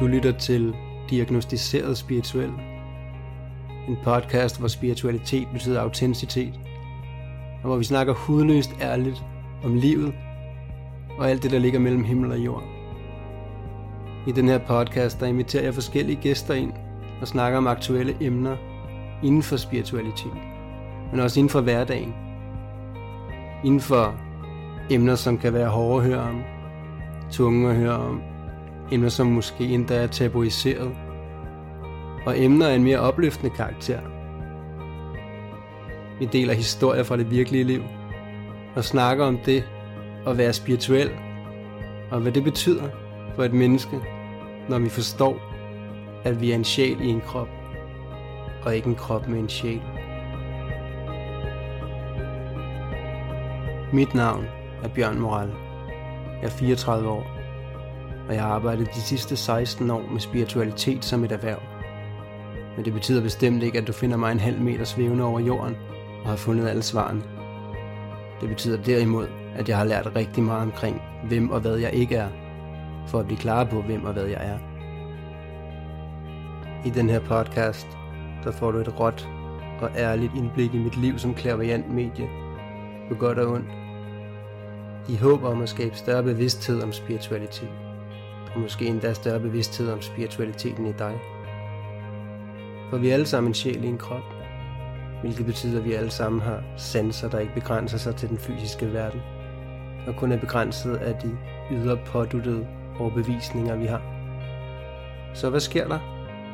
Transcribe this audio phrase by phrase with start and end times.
[0.00, 0.74] Du lytter til
[1.10, 2.50] Diagnostiseret Spirituel.
[3.88, 6.60] En podcast, hvor spiritualitet betyder autenticitet.
[7.62, 9.24] Og hvor vi snakker hudløst ærligt
[9.64, 10.14] om livet
[11.18, 12.62] og alt det, der ligger mellem himmel og jord.
[14.26, 16.72] I den her podcast, der inviterer jeg forskellige gæster ind
[17.20, 18.56] og snakker om aktuelle emner
[19.22, 20.36] inden for spiritualitet,
[21.10, 22.14] men også inden for hverdagen.
[23.64, 24.14] Inden for
[24.90, 26.42] emner, som kan være hårde at høre om,
[27.30, 28.29] tunge at høre om,
[28.92, 30.96] emner, som måske endda er tabuiseret,
[32.26, 34.00] og emner af en mere opløftende karakter.
[36.18, 37.82] Vi deler historier fra det virkelige liv,
[38.76, 39.64] og snakker om det
[40.26, 41.10] at være spirituel,
[42.10, 42.88] og hvad det betyder
[43.36, 44.00] for et menneske,
[44.68, 45.40] når vi forstår,
[46.24, 47.48] at vi er en sjæl i en krop,
[48.64, 49.82] og ikke en krop med en sjæl.
[53.92, 54.44] Mit navn
[54.82, 55.50] er Bjørn Moral.
[56.42, 57.39] Jeg er 34 år,
[58.28, 61.58] og jeg har arbejdet de sidste 16 år med spiritualitet som et erhverv.
[62.76, 65.76] Men det betyder bestemt ikke, at du finder mig en halv meter svævende over jorden
[66.22, 67.22] og har fundet alle svarene.
[68.40, 72.16] Det betyder derimod, at jeg har lært rigtig meget omkring, hvem og hvad jeg ikke
[72.16, 72.28] er,
[73.06, 74.58] for at blive klar på, hvem og hvad jeg er.
[76.86, 77.86] I den her podcast,
[78.44, 79.28] der får du et råt
[79.80, 82.28] og ærligt indblik i mit liv som klaverjant medie,
[83.08, 83.70] på godt og ondt,
[85.08, 87.89] i håb om at skabe større bevidsthed om spiritualitet,
[88.54, 91.20] og måske endda større bevidsthed om spiritualiteten i dig.
[92.90, 94.22] For vi er alle sammen en sjæl i en krop,
[95.20, 98.92] hvilket betyder, at vi alle sammen har sanser, der ikke begrænser sig til den fysiske
[98.92, 99.20] verden,
[100.06, 101.36] og kun er begrænset af de
[101.72, 102.66] ydre påduttede
[102.98, 104.02] overbevisninger, vi har.
[105.34, 105.98] Så hvad sker der,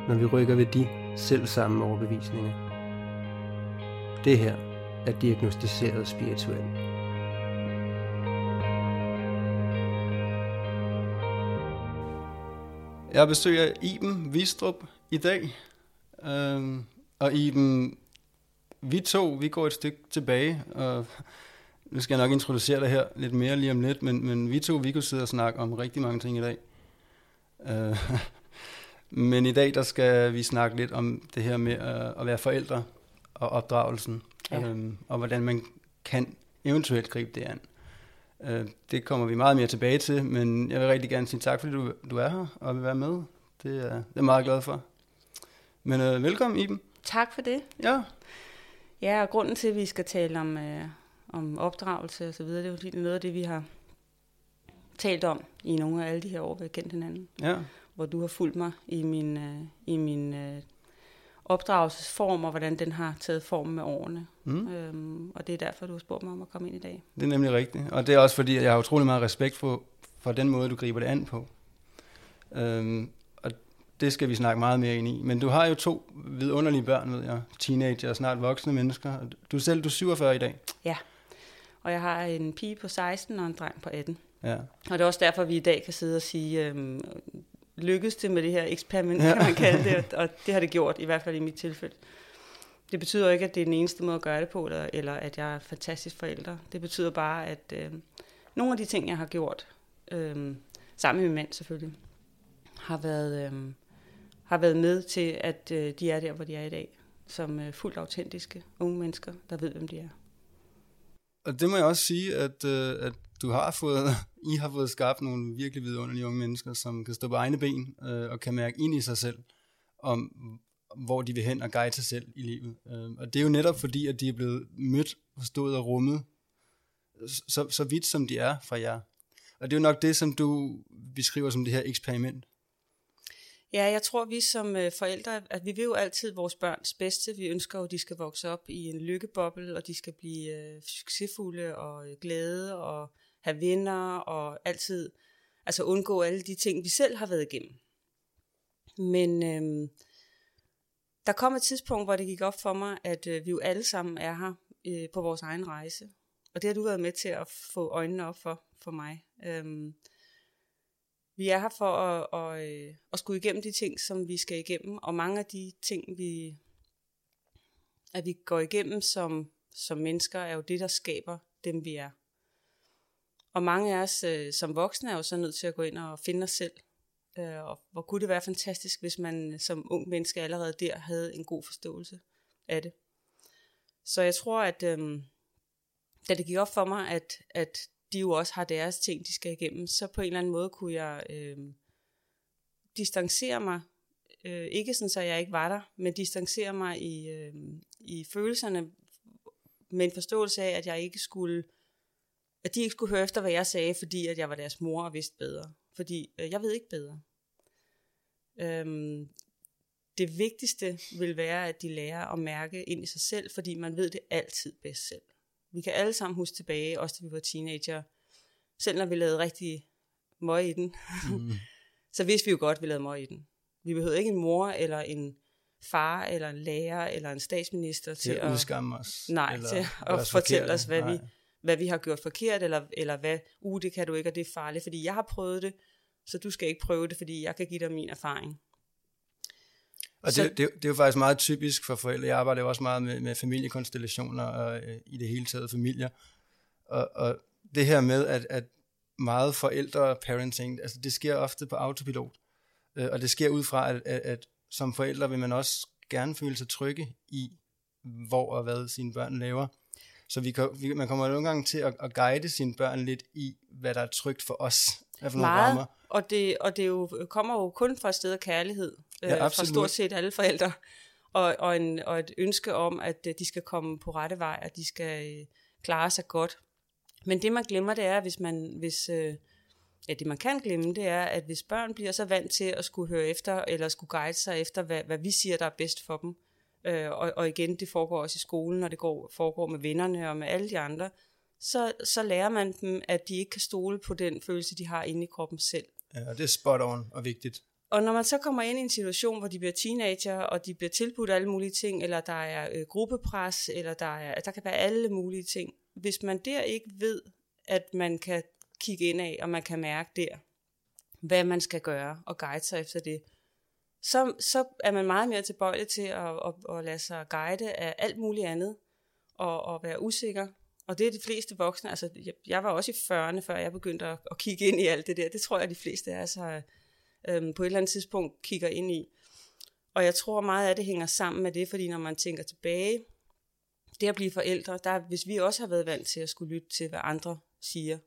[0.09, 0.87] når vi rykker ved de
[1.17, 2.53] selv samme overbevisninger?
[4.25, 4.55] Det her
[5.07, 6.86] er diagnostiseret spirituelt.
[13.17, 15.57] Jeg har besøg af Iben Vistrup i dag.
[16.25, 16.85] Øhm,
[17.19, 17.99] og Iben,
[18.81, 21.07] vi to, vi går et stykke tilbage, og
[21.91, 24.61] nu skal jeg nok introducere dig her lidt mere lige om lidt, men, men vi
[24.61, 26.57] to, vi kunne sidde og snakke om rigtig mange ting i dag.
[27.67, 27.99] Øh,
[29.31, 32.39] men i dag, der skal vi snakke lidt om det her med at, at være
[32.39, 32.85] forældre
[33.35, 34.61] og opdragelsen, ja.
[34.61, 35.63] øhm, og hvordan man
[36.05, 37.61] kan eventuelt gribe det an.
[38.45, 41.61] Øh, det kommer vi meget mere tilbage til, men jeg vil rigtig gerne sige tak,
[41.61, 43.23] fordi du, du er her og vil være med.
[43.63, 44.83] Det er, det er jeg meget glad for.
[45.85, 46.81] Men øh, velkommen, Iben.
[47.03, 47.63] Tak for det.
[47.83, 48.03] Ja.
[49.03, 50.85] Ja, og grunden til, at vi skal tale om, øh,
[51.29, 53.65] om opdragelse og så videre, det er jo noget af det, vi har
[54.99, 57.29] talt om i nogle af alle de her år, vi har kendt hinanden.
[57.41, 57.57] Ja.
[57.95, 60.63] Hvor du har fulgt mig i min, øh, i min øh,
[61.49, 64.27] opdragelsesform, og hvordan den har taget form med årene.
[64.45, 64.69] Mm.
[64.69, 67.03] Øhm, og det er derfor, du har spurgt mig om at komme ind i dag.
[67.15, 67.85] Det er nemlig rigtigt.
[67.93, 69.83] Og det er også fordi, at jeg har utrolig meget respekt for,
[70.21, 71.47] for den måde, du griber det an på.
[72.53, 73.51] Øhm, og
[74.01, 75.21] det skal vi snakke meget mere ind i.
[75.25, 77.43] Men du har jo to vidunderlige børn, ved jeg.
[77.59, 79.15] Teenager og snart voksne mennesker.
[79.53, 80.57] Du selv, du er 47 i dag.
[80.85, 80.97] Ja.
[81.83, 84.19] Og jeg har en pige på 16 og en dreng på 18.
[84.45, 84.57] Ja.
[84.91, 87.01] Og det er også derfor, vi i dag kan sidde og sige, øhm,
[87.77, 89.35] lykkedes det med det her eksperiment, ja.
[89.35, 91.95] kan man kalde det, og det har det gjort, i hvert fald i mit tilfælde.
[92.91, 95.13] Det betyder ikke, at det er den eneste måde at gøre det på, eller, eller
[95.13, 96.57] at jeg er fantastisk forælder.
[96.73, 97.93] Det betyder bare, at øh,
[98.55, 99.67] nogle af de ting, jeg har gjort,
[100.13, 100.55] øh,
[100.97, 101.99] sammen med min mand selvfølgelig,
[102.79, 103.73] har været, øh,
[104.45, 106.89] har været med til, at øh, de er der, hvor de er i dag,
[107.27, 110.09] som øh, fuldt autentiske unge mennesker, der ved, hvem de er.
[111.47, 113.13] Og det må jeg også sige, at, øh, at
[113.43, 114.09] du har fået,
[114.53, 117.95] I har fået skabt nogle virkelig vidunderlige unge mennesker, som kan stå på egne ben
[118.03, 119.39] øh, og kan mærke ind i sig selv,
[120.03, 120.33] om
[120.97, 122.77] hvor de vil hen og guide sig selv i livet.
[122.87, 126.23] Øh, og det er jo netop fordi, at de er blevet mødt, forstået og rummet,
[127.29, 129.01] så, så vidt som de er fra jer.
[129.61, 130.79] Og det er jo nok det, som du
[131.15, 132.45] beskriver som det her eksperiment.
[133.73, 137.37] Ja, jeg tror, vi som øh, forældre, at vi vil jo altid vores børns bedste.
[137.37, 140.53] Vi ønsker jo, at de skal vokse op i en lykkeboble, og de skal blive
[140.53, 145.13] øh, succesfulde og øh, glade og have venner og altid
[145.67, 147.75] altså undgå alle de ting, vi selv har været igennem.
[148.99, 149.89] Men øh,
[151.27, 153.83] der kom et tidspunkt, hvor det gik op for mig, at øh, vi jo alle
[153.83, 154.55] sammen er her
[154.87, 156.09] øh, på vores egen rejse.
[156.55, 159.25] Og det har du været med til at få øjnene op for, for mig.
[159.45, 159.93] Øh,
[161.37, 164.59] vi er her for at, at, øh, at skulle igennem de ting, som vi skal
[164.59, 166.59] igennem, og mange af de ting, vi,
[168.15, 172.11] at vi går igennem som, som mennesker, er jo det, der skaber dem, vi er.
[173.53, 175.99] Og mange af os øh, som voksne er jo så nødt til at gå ind
[175.99, 176.73] og finde os selv.
[177.39, 181.35] Øh, og hvor kunne det være fantastisk, hvis man som ung menneske allerede der havde
[181.35, 182.21] en god forståelse
[182.69, 182.93] af det.
[184.05, 185.23] Så jeg tror, at øh,
[186.29, 187.79] da det gik op for mig, at, at
[188.13, 190.71] de jo også har deres ting, de skal igennem, så på en eller anden måde
[190.71, 191.59] kunne jeg øh,
[192.97, 193.81] distancere mig,
[194.45, 197.55] øh, ikke sådan, så jeg ikke var der, men distancere mig i, øh,
[198.01, 198.91] i følelserne,
[199.91, 201.65] med en forståelse af, at jeg ikke skulle,
[202.65, 205.05] at de ikke skulle høre efter, hvad jeg sagde, fordi at jeg var deres mor
[205.05, 205.75] og vidste bedre.
[205.97, 207.21] Fordi øh, jeg ved ikke bedre.
[208.61, 209.29] Øhm,
[210.19, 213.97] det vigtigste vil være, at de lærer at mærke ind i sig selv, fordi man
[213.97, 215.23] ved det altid bedst selv.
[215.77, 218.03] Vi kan alle sammen huske tilbage, også da vi var teenager,
[218.79, 219.87] selv når vi lavede rigtig
[220.41, 220.95] møg i den,
[221.31, 221.53] mm.
[222.17, 223.47] så vidste vi jo godt, at vi lavede møg i den.
[223.85, 225.37] Vi behøvede ikke en mor eller en
[225.91, 229.29] far eller en lærer eller en statsminister til, til at udskamme os.
[229.29, 231.19] Nej, eller til at fortælle os, hvad vi,
[231.63, 234.41] hvad vi har gjort forkert, eller, eller hvad, uh, det kan du ikke, og det
[234.41, 235.75] er farligt, fordi jeg har prøvet det,
[236.27, 238.61] så du skal ikke prøve det, fordi jeg kan give dig min erfaring.
[240.27, 242.27] Og så, det, det, det er jo faktisk meget typisk for forældre.
[242.27, 246.09] Jeg arbejder jo også meget med, med familiekonstellationer og øh, i det hele taget familier.
[246.87, 247.39] Og, og
[247.75, 248.65] det her med, at, at
[249.19, 252.33] meget forældre parenting, altså det sker ofte på autopilot.
[252.97, 256.35] Øh, og det sker ud fra, at, at, at som forældre vil man også gerne
[256.35, 257.53] føle sig trygge i,
[258.29, 259.67] hvor og hvad sine børn laver.
[260.29, 263.23] Så vi, kan, vi, man kommer nogle gange til at, at guide sine børn lidt
[263.35, 264.79] i, hvad der er trygt for os.
[265.21, 268.33] Hvad for Meget, nogle og det, og det jo, kommer jo kun fra et sted
[268.33, 270.73] af kærlighed, ja, øh, fra stort set alle forældre,
[271.33, 274.59] og, og, en, og et ønske om, at øh, de skal komme på rette vej,
[274.63, 275.47] at de skal øh,
[275.83, 276.59] klare sig godt.
[277.27, 279.35] Men det man glemmer, det er, hvis man, hvis, øh,
[280.09, 282.85] ja, det man kan glemme, det er, at hvis børn bliver så vant til at
[282.85, 286.07] skulle høre efter, eller skulle guide sig efter, hvad, hvad vi siger, der er bedst
[286.07, 286.37] for dem,
[286.85, 290.31] øh, og, og igen, det foregår også i skolen, og det går, foregår med vennerne
[290.31, 291.11] og med alle de andre,
[291.61, 295.05] så, så lærer man dem, at de ikke kan stole på den følelse, de har
[295.05, 295.85] inde i kroppen selv.
[296.15, 297.63] Ja, det er spot on og vigtigt.
[297.91, 300.75] Og når man så kommer ind i en situation, hvor de bliver teenager, og de
[300.75, 304.65] bliver tilbudt alle mulige ting, eller der er øh, gruppepres, eller der, er, der kan
[304.65, 305.73] være alle mulige ting.
[305.95, 307.23] Hvis man der ikke ved,
[307.69, 308.43] at man kan
[308.81, 310.37] kigge ind af, og man kan mærke der,
[311.21, 313.23] hvad man skal gøre, og guide sig efter det,
[314.03, 317.95] så, så er man meget mere tilbøjelig til at, at, at lade sig guide af
[317.99, 318.77] alt muligt andet,
[319.35, 320.47] og, og være usikker.
[320.87, 323.73] Og det er de fleste voksne, altså jeg, jeg var også i 40'erne, før jeg
[323.73, 325.29] begyndte at, at kigge ind i alt det der.
[325.29, 326.63] Det tror jeg, de fleste er, så
[327.29, 329.09] øhm, på et eller andet tidspunkt kigger ind i.
[329.95, 333.05] Og jeg tror meget af det hænger sammen med det, fordi når man tænker tilbage,
[334.01, 336.69] det at blive forældre, der, hvis vi også har været vant til at skulle lytte
[336.69, 337.99] til, hvad andre siger,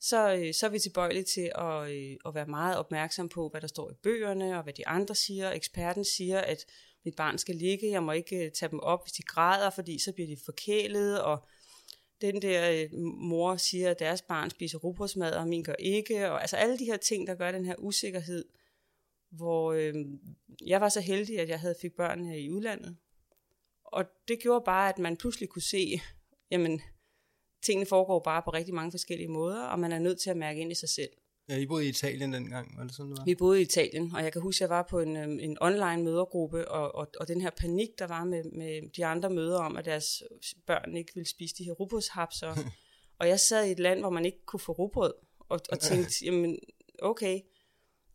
[0.00, 3.60] så, øh, så er vi tilbøjelige til at, øh, at være meget opmærksom på, hvad
[3.60, 5.50] der står i bøgerne, og hvad de andre siger.
[5.50, 6.66] Eksperten siger, at
[7.04, 9.98] mit barn skal ligge, jeg må ikke øh, tage dem op, hvis de græder, fordi
[9.98, 11.46] så bliver de forkælet, og
[12.20, 16.40] den der øh, mor siger, at deres barn spiser rugbrødsmad, og min gør ikke, og
[16.40, 18.44] altså alle de her ting, der gør den her usikkerhed,
[19.30, 19.94] hvor øh,
[20.66, 22.96] jeg var så heldig, at jeg havde fik børn her i udlandet,
[23.84, 26.00] og det gjorde bare, at man pludselig kunne se,
[26.50, 26.80] jamen,
[27.62, 30.60] tingene foregår bare på rigtig mange forskellige måder, og man er nødt til at mærke
[30.60, 31.10] ind i sig selv.
[31.48, 33.24] Ja, I boede i Italien dengang, var det sådan, det var?
[33.24, 35.56] Vi boede i Italien, og jeg kan huske, at jeg var på en, øhm, en
[35.60, 39.58] online mødergruppe, og, og, og den her panik, der var med, med de andre møder
[39.58, 40.22] om, at deres
[40.66, 42.54] børn ikke ville spise de her rugbrødshapser.
[43.20, 46.14] og jeg sad i et land, hvor man ikke kunne få rugbrød, og, og tænkte,
[46.26, 46.58] jamen
[47.02, 47.40] okay,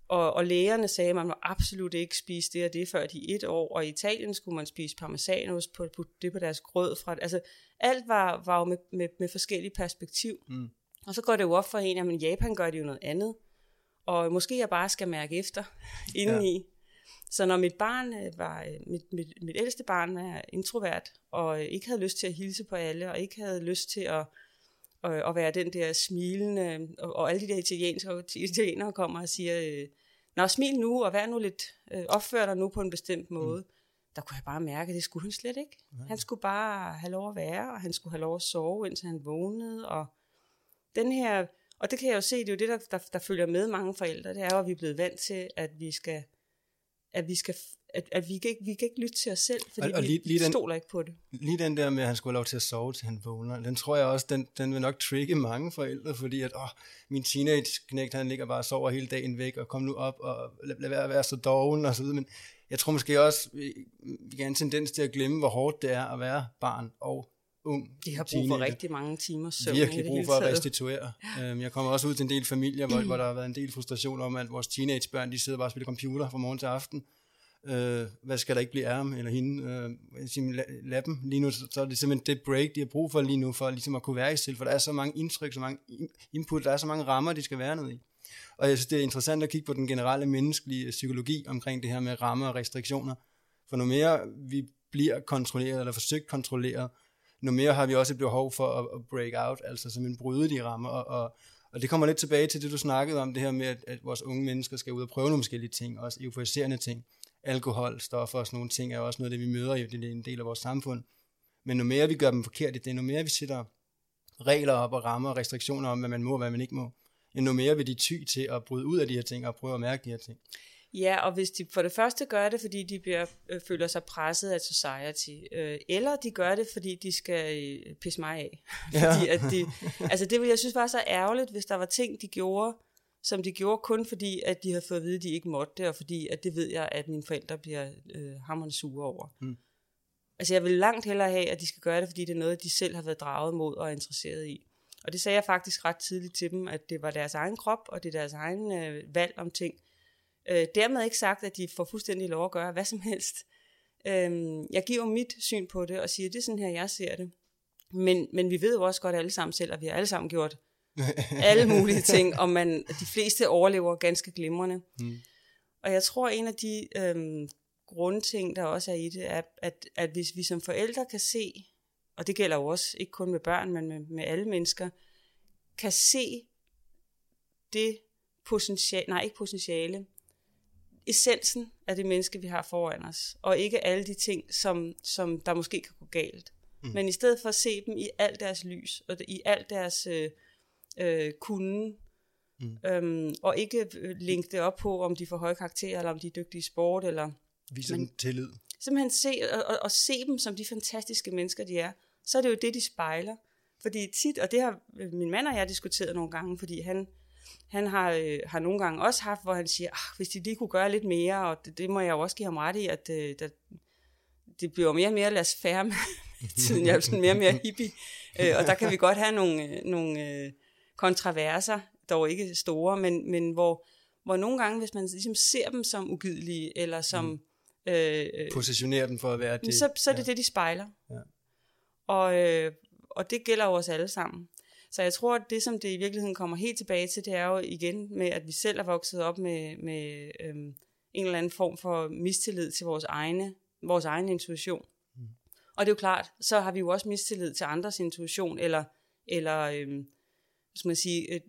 [0.09, 3.35] og, og lægerne sagde, at man må absolut ikke spise det og det, før de
[3.35, 3.75] et år.
[3.75, 6.95] Og i Italien skulle man spise parmesanost på, på det på deres grød.
[6.95, 7.39] Fra, altså,
[7.79, 10.37] alt var, var jo med, med, med forskellige perspektiv.
[10.47, 10.69] Mm.
[11.07, 13.35] Og så går det jo op for en, at Japan gør det jo noget andet.
[14.05, 15.63] Og måske jeg bare skal mærke efter
[16.15, 16.53] indeni.
[16.53, 16.63] Ja.
[17.31, 21.63] Så når mit barn øh, var, øh, mit, mit, mit ældste barn er introvert, og
[21.63, 24.25] ikke havde lyst til at hilse på alle, og ikke havde lyst til at,
[25.03, 29.29] at, at være den der smilende, og, og alle de der italienske italienere kommer og
[29.29, 29.87] siger,
[30.39, 33.61] Nå, smil nu, og vær nu lidt, øh, opfør dig nu på en bestemt måde.
[33.61, 33.73] Mm.
[34.15, 35.77] Der kunne jeg bare mærke, at det skulle han slet ikke.
[35.99, 36.03] Ja.
[36.07, 39.07] Han skulle bare have lov at være, og han skulle have lov at sove, indtil
[39.07, 39.89] han vågnede.
[39.89, 40.05] Og
[40.95, 41.45] den her,
[41.79, 43.67] og det kan jeg jo se, det er jo det, der, der, der følger med
[43.67, 46.23] mange forældre, det er jo, at vi er blevet vant til, at vi skal,
[47.13, 47.55] at vi skal
[47.93, 50.03] at, at vi, kan ikke, vi kan ikke lytte til os selv, fordi og, og
[50.03, 51.13] lige, vi lige den, stoler ikke på det.
[51.31, 53.59] Lige den der med, at han skulle have lov til at sove, til han vågner,
[53.59, 56.69] den tror jeg også, den, den vil nok trigge mange forældre, fordi at, åh,
[57.09, 60.51] min teenage-knægt, han ligger bare og sover hele dagen væk, og kom nu op, og
[60.63, 62.25] lad, lad være at være så doven, og så videre, men
[62.69, 63.73] jeg tror måske også, vi,
[64.31, 67.29] vi har en tendens til at glemme, hvor hårdt det er at være barn og
[67.69, 68.49] ung De har brug teenager.
[68.49, 71.11] for rigtig mange timer søvn Virkelig brug for at restituere.
[71.41, 73.55] Øhm, jeg kommer også ud til en del familier, hvor, hvor der har været en
[73.55, 76.65] del frustration om, at vores teenagebørn, de sidder bare og spiller computer fra morgen til
[76.65, 77.03] aften,
[77.67, 81.19] øh, hvad skal der ikke blive af ham eller hende, øh, sige, lad, lad dem
[81.23, 83.51] lige nu, så, så er det simpelthen det break, de har brug for lige nu,
[83.51, 85.79] for ligesom at kunne være i selv, for der er så mange indtryk, så mange
[86.33, 87.99] input, der er så mange rammer, de skal være nede i.
[88.57, 91.91] Og jeg synes, det er interessant at kigge på den generelle menneskelige psykologi omkring det
[91.91, 93.15] her med rammer og restriktioner,
[93.69, 96.89] for nu mere vi bliver kontrolleret, eller forsøgt kontrolleret,
[97.41, 100.49] nu mere har vi også et behov for at, at break out, altså simpelthen bryde
[100.49, 101.35] de rammer, og, og,
[101.71, 103.99] Og det kommer lidt tilbage til det, du snakkede om, det her med, at, at
[104.03, 107.05] vores unge mennesker skal ud og prøve nogle forskellige ting, også euforiserende ting.
[107.43, 110.11] Alkohol, stoffer og sådan nogle ting er også noget, det vi møder i det er
[110.11, 111.03] en del af vores samfund.
[111.65, 113.63] Men nu mere vi gør dem forkert, det er nu mere vi sætter
[114.41, 116.91] regler op og rammer og restriktioner om, hvad man må og hvad man ikke må,
[117.35, 119.73] endnu mere vil de ty til at bryde ud af de her ting og prøve
[119.73, 120.37] at mærke de her ting.
[120.93, 124.03] Ja, og hvis de for det første gør det, fordi de bliver, øh, føler sig
[124.03, 128.63] presset af society, øh, eller de gør det, fordi de skal øh, pisse mig af.
[128.93, 129.13] Ja.
[129.13, 129.65] fordi at de,
[130.11, 132.77] altså det vil jeg synes var så ærgerligt, hvis der var ting, de gjorde,
[133.23, 135.73] som de gjorde kun fordi, at de havde fået at vide, at de ikke måtte
[135.77, 139.27] det, og fordi, at det ved jeg, at mine forældre bliver øh, hammerende sure over.
[139.41, 139.57] Mm.
[140.39, 142.63] Altså jeg vil langt hellere have, at de skal gøre det, fordi det er noget,
[142.63, 144.65] de selv har været draget mod og er interesseret i.
[145.03, 147.87] Og det sagde jeg faktisk ret tidligt til dem, at det var deres egen krop,
[147.87, 149.73] og det er deres egen øh, valg om ting.
[150.49, 153.35] Øh, dermed ikke sagt, at de får fuldstændig lov at gøre hvad som helst.
[154.07, 154.31] Øh,
[154.73, 157.31] jeg giver mit syn på det, og siger, det er sådan her, jeg ser det.
[157.91, 160.29] Men, men vi ved jo også godt alle sammen selv, at vi har alle sammen
[160.29, 160.57] gjort
[161.49, 164.81] alle mulige ting, og man, de fleste overlever ganske glimrende.
[164.99, 165.17] Mm.
[165.83, 167.47] Og jeg tror, en af de øh,
[167.87, 171.65] grundting, der også er i det, er, at, at hvis vi som forældre kan se,
[172.15, 174.89] og det gælder jo også ikke kun med børn, men med, med alle mennesker,
[175.77, 176.41] kan se
[177.73, 177.99] det
[178.45, 180.05] potentiale, nej ikke potentiale,
[181.09, 185.41] essensen af det menneske, vi har foran os, og ikke alle de ting, som, som
[185.41, 186.53] der måske kan gå galt.
[186.83, 186.89] Mm.
[186.89, 190.07] Men i stedet for at se dem i alt deres lys, og i alt deres
[190.07, 190.29] øh,
[190.99, 191.95] øh, kunde,
[192.59, 192.77] mm.
[192.85, 196.19] øhm, og ikke øh, linke det op på, om de får høje karakterer, eller om
[196.19, 197.31] de er dygtige i sport, eller...
[197.71, 198.47] Vise dem tillid.
[198.79, 201.91] Simpelthen se, og, og, og se dem som de fantastiske mennesker, de er.
[202.23, 203.35] Så er det jo det, de spejler.
[203.81, 204.79] Fordi tit, og det har
[205.13, 207.07] min mand og jeg diskuteret nogle gange, fordi han
[207.69, 210.55] han har, øh, har nogle gange også haft, hvor han siger, ah, hvis de lige
[210.55, 212.87] kunne gøre lidt mere, og det, det må jeg jo også give ham ret i,
[212.87, 213.49] at øh, der,
[214.59, 215.83] det bliver mere og mere lad os færre
[216.41, 216.85] med tiden.
[216.85, 217.91] Jeg er sådan mere og mere hippie,
[218.39, 220.51] øh, og der kan vi godt have nogle, øh, nogle øh,
[220.97, 221.79] kontroverser,
[222.09, 223.87] dog ikke store, men, men hvor,
[224.25, 227.25] hvor nogle gange, hvis man ligesom ser dem som ugidelige, eller som...
[227.25, 227.39] Mm.
[227.85, 229.73] Øh, øh, Positionerer dem for at være det.
[229.73, 230.31] Så, så er det ja.
[230.31, 230.85] det, de spejler.
[231.09, 231.19] Ja.
[232.07, 232.71] Og, øh,
[233.09, 234.49] og det gælder jo os alle sammen.
[234.91, 237.45] Så jeg tror, at det, som det i virkeligheden kommer helt tilbage til, det er
[237.45, 240.75] jo igen med, at vi selv er vokset op med, med øhm,
[241.13, 244.85] en eller anden form for mistillid til vores egne, vores egen intuition.
[245.15, 245.27] Mm.
[245.77, 248.83] Og det er jo klart, så har vi jo også mistillid til andres intuition, eller,
[249.27, 250.07] eller øhm,
[250.75, 251.41] skal man sige, øh,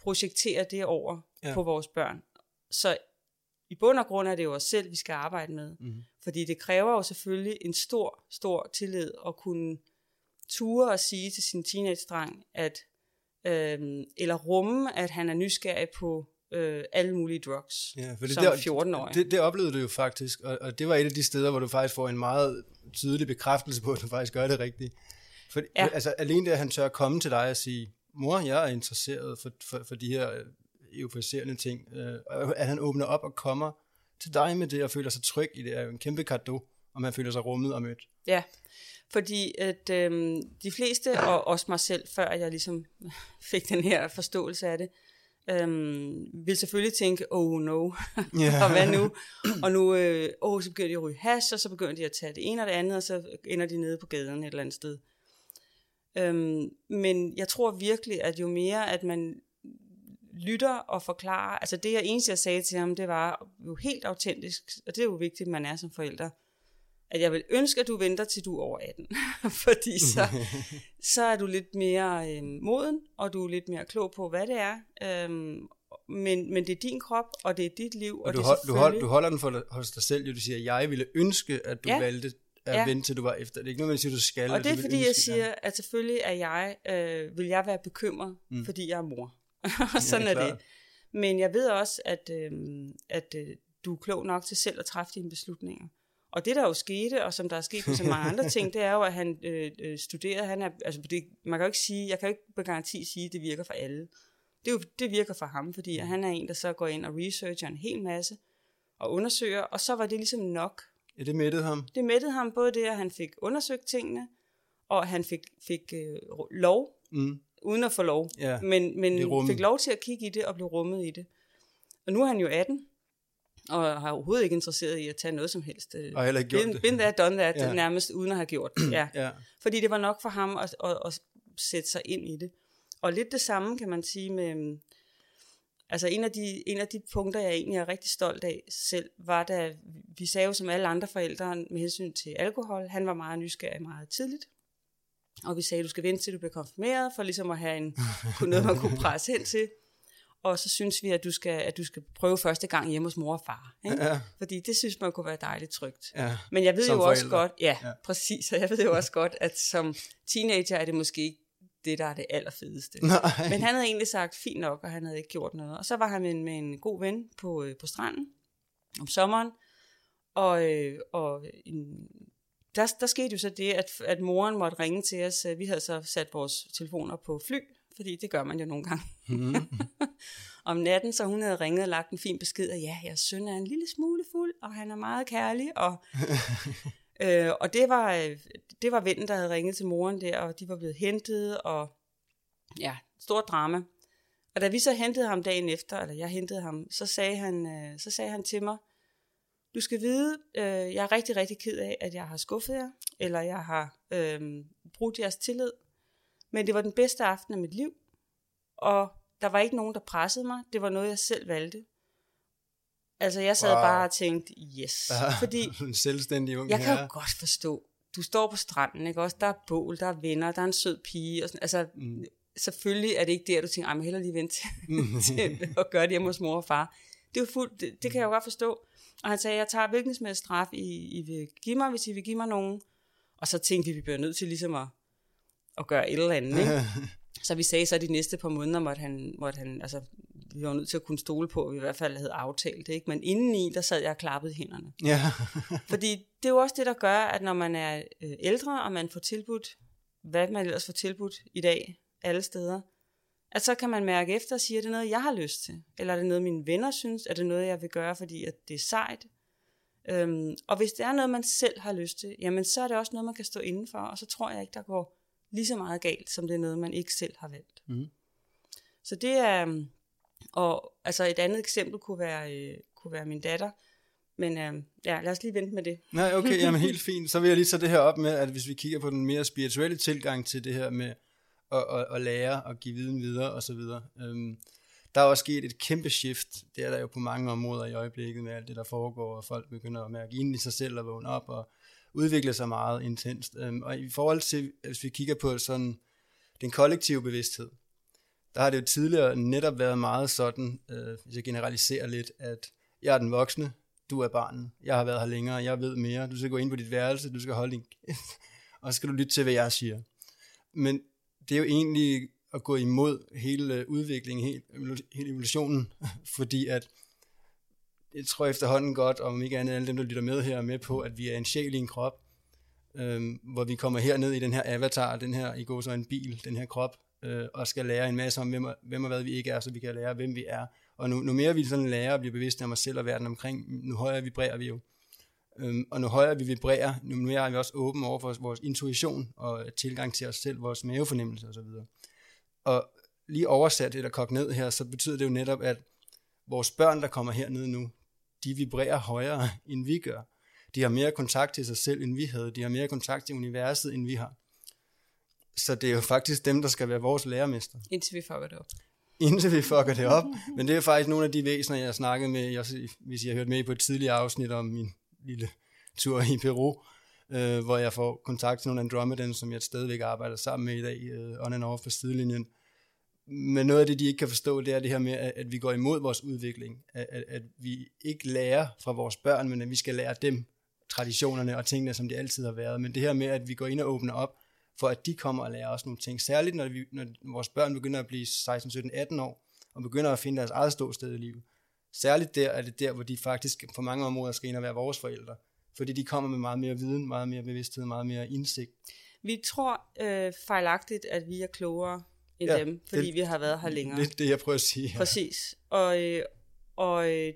[0.00, 1.54] projektere det over ja.
[1.54, 2.22] på vores børn.
[2.70, 2.96] Så
[3.70, 5.76] i bund og grund er det jo os selv, vi skal arbejde med.
[5.80, 6.04] Mm.
[6.24, 9.78] Fordi det kræver jo selvfølgelig en stor, stor tillid at kunne
[10.58, 12.78] ture at sige til sin teenage-dreng, at,
[13.46, 13.78] øh,
[14.16, 18.44] eller rumme, at han er nysgerrig på øh, alle mulige drugs ja, for det, som
[18.44, 19.14] 14-årig.
[19.14, 21.60] Det, det oplevede du jo faktisk, og, og det var et af de steder, hvor
[21.60, 24.94] du faktisk får en meget tydelig bekræftelse på, at du faktisk gør det rigtigt.
[25.52, 25.88] For, ja.
[25.92, 28.68] altså, alene det, at han tør at komme til dig og sige, mor, jeg er
[28.72, 30.44] interesseret for, for, for de her øh,
[30.92, 32.18] euforiserende ting, øh,
[32.56, 33.72] at han åbner op og kommer
[34.22, 36.60] til dig med det, og føler sig tryg i det, er jo en kæmpe kado,
[36.94, 37.98] om han føler sig rummet og mødt.
[38.26, 38.42] Ja,
[39.12, 42.84] fordi at øhm, de fleste, og også mig selv, før jeg ligesom
[43.50, 44.88] fik den her forståelse af det,
[45.50, 47.90] øhm, vil selvfølgelig tænke, oh no,
[48.40, 48.62] yeah.
[48.62, 49.10] og hvad nu?
[49.62, 52.12] Og nu, øh, oh, så begynder de at ryge hash, og så begynder de at
[52.20, 54.60] tage det ene og det andet, og så ender de nede på gaden et eller
[54.60, 54.98] andet sted.
[56.18, 59.40] Øhm, men jeg tror virkelig, at jo mere, at man
[60.32, 64.04] lytter og forklarer, altså det jeg eneste, jeg sagde til ham, det var jo helt
[64.04, 66.30] autentisk, og det er jo vigtigt, at man er som forældre,
[67.12, 69.06] at jeg vil ønske, at du venter til du er over 18.
[69.64, 70.28] Fordi så,
[71.14, 74.46] så er du lidt mere øh, moden, og du er lidt mere klog på, hvad
[74.46, 74.76] det er.
[75.02, 75.68] Øhm,
[76.08, 78.20] men, men det er din krop, og det er dit liv.
[78.20, 80.32] Og, og du, det hold, du, hold, du holder den for, hos dig selv, jo
[80.32, 81.98] du siger, jeg ville ønske, at du ja.
[81.98, 82.32] valgte
[82.66, 82.86] at ja.
[82.86, 83.60] vente til du var efter.
[83.60, 84.50] Det er ikke noget, man siger, du skal.
[84.50, 85.54] Og det er fordi, ønske, jeg siger, ja.
[85.62, 88.64] at selvfølgelig er jeg, øh, vil jeg være bekymret, mm.
[88.64, 89.34] fordi jeg er mor.
[89.94, 90.60] og sådan ja, er, er det.
[91.12, 92.50] Men jeg ved også, at, øh,
[93.08, 93.46] at øh,
[93.84, 95.86] du er klog nok til selv at træffe dine beslutninger.
[96.32, 98.66] Og det der jo skete, og som der er sket på så mange andre ting,
[98.74, 101.66] det er jo, at han øh, øh, studerede, han er, altså det, man kan jo
[101.66, 104.08] ikke sige, jeg kan jo ikke på garanti sige, at det virker for alle.
[104.64, 106.06] Det, er jo, det virker for ham, fordi mm.
[106.06, 108.36] han er en, der så går ind og researcher en hel masse,
[108.98, 110.82] og undersøger, og så var det ligesom nok.
[111.18, 111.86] Ja, det mættede ham.
[111.94, 114.28] Det mættede ham, både det, at han fik undersøgt tingene,
[114.88, 116.18] og han fik, fik øh,
[116.50, 117.40] lov, mm.
[117.62, 120.54] uden at få lov, ja, men, men fik lov til at kigge i det og
[120.54, 121.26] blive rummet i det.
[122.06, 122.86] Og nu er han jo 18,
[123.68, 125.94] og har overhovedet ikke interesseret i at tage noget som helst.
[125.94, 126.82] Øh, og heller ikke gjort been, det.
[126.82, 127.72] Been that, done that, ja.
[127.72, 128.92] nærmest uden at have gjort det.
[128.98, 129.08] Ja.
[129.14, 129.30] ja.
[129.62, 131.20] Fordi det var nok for ham at, at, at
[131.58, 132.50] sætte sig ind i det.
[133.02, 134.80] Og lidt det samme kan man sige med, mm,
[135.90, 139.10] altså en af, de, en af de punkter, jeg egentlig er rigtig stolt af selv,
[139.18, 139.72] var da,
[140.18, 143.82] vi sagde jo som alle andre forældre med hensyn til alkohol, han var meget nysgerrig
[143.82, 144.44] meget tidligt.
[145.44, 147.96] Og vi sagde, du skal vente til du bliver konfirmeret, for ligesom at have en,
[148.40, 149.68] noget, man kunne presse hen til.
[150.42, 153.16] Og så synes vi, at du skal, at du skal prøve første gang hjemme hos
[153.16, 153.76] mor og far.
[153.84, 154.04] Ikke?
[154.04, 154.20] Ja.
[154.38, 156.12] Fordi det synes man kunne være dejligt trygt.
[156.16, 156.38] Ja.
[156.52, 157.10] Men jeg ved som jo forældre.
[157.10, 159.94] også godt, ja, ja, præcis, og jeg ved jo også godt, at som
[160.26, 161.38] teenager er det måske ikke
[161.84, 163.06] det, der er det allerfedeste.
[163.06, 163.20] Nej.
[163.50, 165.78] Men han havde egentlig sagt, fint nok, og han havde ikke gjort noget.
[165.78, 168.26] Og så var han med en, med en god ven på, øh, på stranden
[169.00, 169.50] om sommeren,
[170.34, 172.08] og, øh, og en,
[172.74, 175.46] der, der skete jo så det, at, at moren måtte ringe til os.
[175.58, 177.58] Vi havde så sat vores telefoner på fly,
[177.96, 179.02] fordi det gør man jo nogle gange.
[179.28, 179.54] Mm.
[180.64, 183.48] om natten, så hun havde ringet og lagt en fin besked, at ja, jeres søn
[183.48, 185.96] er en lille smule fuld, og han er meget kærlig, og,
[187.24, 188.34] øh, og det var,
[188.82, 191.96] det var vennen, der havde ringet til moren der, og de var blevet hentet, og
[192.80, 193.82] ja, stort drama.
[194.54, 197.66] Og da vi så hentede ham dagen efter, eller jeg hentede ham, så sagde han,
[197.66, 198.76] øh, så sagde han til mig,
[199.74, 202.90] du skal vide, øh, jeg er rigtig, rigtig ked af, at jeg har skuffet jer,
[203.20, 205.70] eller jeg har øh, brugt jeres tillid,
[206.52, 207.92] men det var den bedste aften af mit liv,
[208.78, 209.08] og
[209.40, 210.62] der var ikke nogen, der pressede mig.
[210.72, 211.84] Det var noget, jeg selv valgte.
[213.20, 213.82] Altså, jeg sad wow.
[213.82, 215.10] bare og tænkte, yes.
[215.10, 217.82] Ja, fordi en selvstændig ung Jeg kan jo godt forstå,
[218.16, 219.36] du står på stranden, ikke også?
[219.40, 221.44] Der er bål, der er venner, der er en sød pige.
[221.44, 222.24] Og sådan, altså, mm.
[222.56, 224.66] selvfølgelig er det ikke der, du tænker, jeg må hellere lige vente til,
[225.36, 226.96] til at gøre det hjemme hos mor og far.
[227.34, 228.78] Det, er jo fuldt, det, det kan jeg jo godt forstå.
[229.22, 232.12] Og han sagde, jeg tager hvilken som straf, I, I vil give mig, hvis I
[232.12, 232.80] vil give mig nogen.
[233.38, 234.86] Og så tænkte vi, vi bliver nødt til ligesom at,
[235.78, 236.58] at gøre et eller andet.
[236.58, 236.82] Ikke?
[237.46, 240.00] så vi sagde så, at de næste par måneder måtte han, måtte han altså,
[240.54, 242.86] vi var nødt til at kunne stole på, at vi i hvert fald havde aftalt
[242.86, 242.92] det.
[242.92, 243.10] Ikke?
[243.10, 244.92] Men indeni, der sad jeg og klappede hænderne.
[245.04, 245.20] Ja.
[245.90, 248.92] Fordi det er jo også det, der gør, at når man er øh, ældre, og
[248.92, 249.68] man får tilbudt,
[250.22, 252.80] hvad man ellers får tilbudt i dag, alle steder,
[253.52, 255.82] at så kan man mærke efter og sige, er det noget, jeg har lyst til?
[255.98, 257.26] Eller er det noget, mine venner synes?
[257.30, 259.26] Er det noget, jeg vil gøre, fordi at det er sejt?
[260.10, 262.96] Øhm, og hvis det er noget, man selv har lyst til, jamen så er det
[262.96, 265.21] også noget, man kan stå indenfor, og så tror jeg ikke, der går
[265.52, 267.82] lige så meget galt, som det er noget, man ikke selv har valgt.
[267.86, 268.06] Mm.
[269.04, 269.88] Så det er, øhm,
[270.52, 273.70] og altså et andet eksempel kunne være, øh, kunne være min datter,
[274.36, 276.00] men øh, ja, lad os lige vente med det.
[276.12, 277.30] Nej, okay, jamen helt fint.
[277.30, 279.26] Så vil jeg lige tage det her op med, at hvis vi kigger på den
[279.26, 281.14] mere spirituelle tilgang til det her med
[281.72, 284.02] at, at, at lære og give viden videre og så videre.
[284.20, 284.56] Øhm,
[285.14, 286.48] der er også sket et kæmpe shift.
[286.76, 289.44] Det er der jo på mange områder i øjeblikket med alt det, der foregår, og
[289.44, 291.70] folk begynder at mærke ind i sig selv og vågne op og
[292.14, 293.56] udvikle sig meget intenst.
[293.58, 295.98] Øhm, og i forhold til, hvis vi kigger på sådan
[296.60, 297.70] den kollektive bevidsthed,
[298.54, 302.72] der har det jo tidligere netop været meget sådan, øh, hvis jeg generaliserer lidt, at
[303.02, 303.72] jeg er den voksne,
[304.10, 306.70] du er barnet, jeg har været her længere, jeg ved mere, du skal gå ind
[306.70, 307.84] på dit værelse, du skal holde din
[308.82, 310.00] og så skal du lytte til, hvad jeg siger.
[310.74, 311.00] Men
[311.48, 314.62] det er jo egentlig at gå imod hele udviklingen, hele,
[315.12, 315.92] hele evolutionen,
[316.36, 316.88] fordi at
[318.14, 320.78] jeg tror efterhånden godt, om ikke andet alle dem, der lytter med her, er med
[320.78, 322.20] på, at vi er en sjæl i en krop,
[322.94, 326.04] øh, hvor vi kommer herned i den her avatar, den her, i går så en
[326.04, 329.08] bil, den her krop, øh, og skal lære en masse om, hvem og, hvem og
[329.08, 330.66] hvad vi ikke er, så vi kan lære, hvem vi er.
[330.98, 333.26] Og nu, nu mere vi sådan lærer og bliver bevidste om os selv og verden
[333.26, 334.80] omkring, nu højere vibrerer vi jo.
[335.58, 338.60] Øhm, og nu højere vi vibrerer, nu mere er vi også åbne over for vores
[338.60, 341.68] intuition og tilgang til os selv, vores mavefornemmelse osv.
[342.64, 342.90] Og
[343.28, 345.76] lige oversat eller kogt ned her, så betyder det jo netop, at
[346.46, 347.90] vores børn, der kommer hernede nu,
[348.44, 350.22] de vibrerer højere, end vi gør.
[350.74, 352.50] De har mere kontakt til sig selv, end vi havde.
[352.50, 354.34] De har mere kontakt til universet, end vi har.
[355.56, 357.78] Så det er jo faktisk dem, der skal være vores lærermester.
[357.90, 358.66] Indtil vi fucker det op.
[359.20, 360.24] Indtil vi fucker det op.
[360.56, 362.64] Men det er faktisk nogle af de væsener, jeg har snakket med, jeg,
[363.00, 364.90] hvis jeg har hørt med på et tidligere afsnit om min
[365.24, 365.48] lille
[365.98, 366.82] tur i Peru,
[367.32, 370.82] øh, hvor jeg får kontakt til nogle Andromedans, som jeg stadigvæk arbejder sammen med i
[370.82, 372.46] dag, øh, on and off på sidelinjen.
[373.26, 375.52] Men noget af det, de ikke kan forstå, det er det her med, at, at
[375.52, 376.84] vi går imod vores udvikling.
[376.94, 380.44] At, at, at vi ikke lærer fra vores børn, men at vi skal lære dem
[380.90, 382.80] traditionerne og tingene, som de altid har været.
[382.80, 384.34] Men det her med, at vi går ind og åbner op,
[384.80, 386.20] for at de kommer og lærer os nogle ting.
[386.20, 390.10] Særligt når, vi, når vores børn begynder at blive 16, 17, 18 år, og begynder
[390.10, 391.42] at finde deres eget ståsted i livet.
[391.92, 394.74] Særligt der er det der, hvor de faktisk på mange områder skal ind og være
[394.74, 395.36] vores forældre.
[395.76, 398.70] Fordi de kommer med meget mere viden, meget mere bevidsthed, meget mere indsigt.
[399.22, 402.02] Vi tror øh, fejlagtigt, at vi er klogere
[402.42, 404.00] end ja, dem, fordi det, vi har været her længere.
[404.00, 404.88] Det er det, jeg prøver at sige.
[404.88, 404.98] Ja.
[404.98, 405.58] Præcis.
[405.70, 406.22] Og, øh,
[406.76, 407.32] og øh,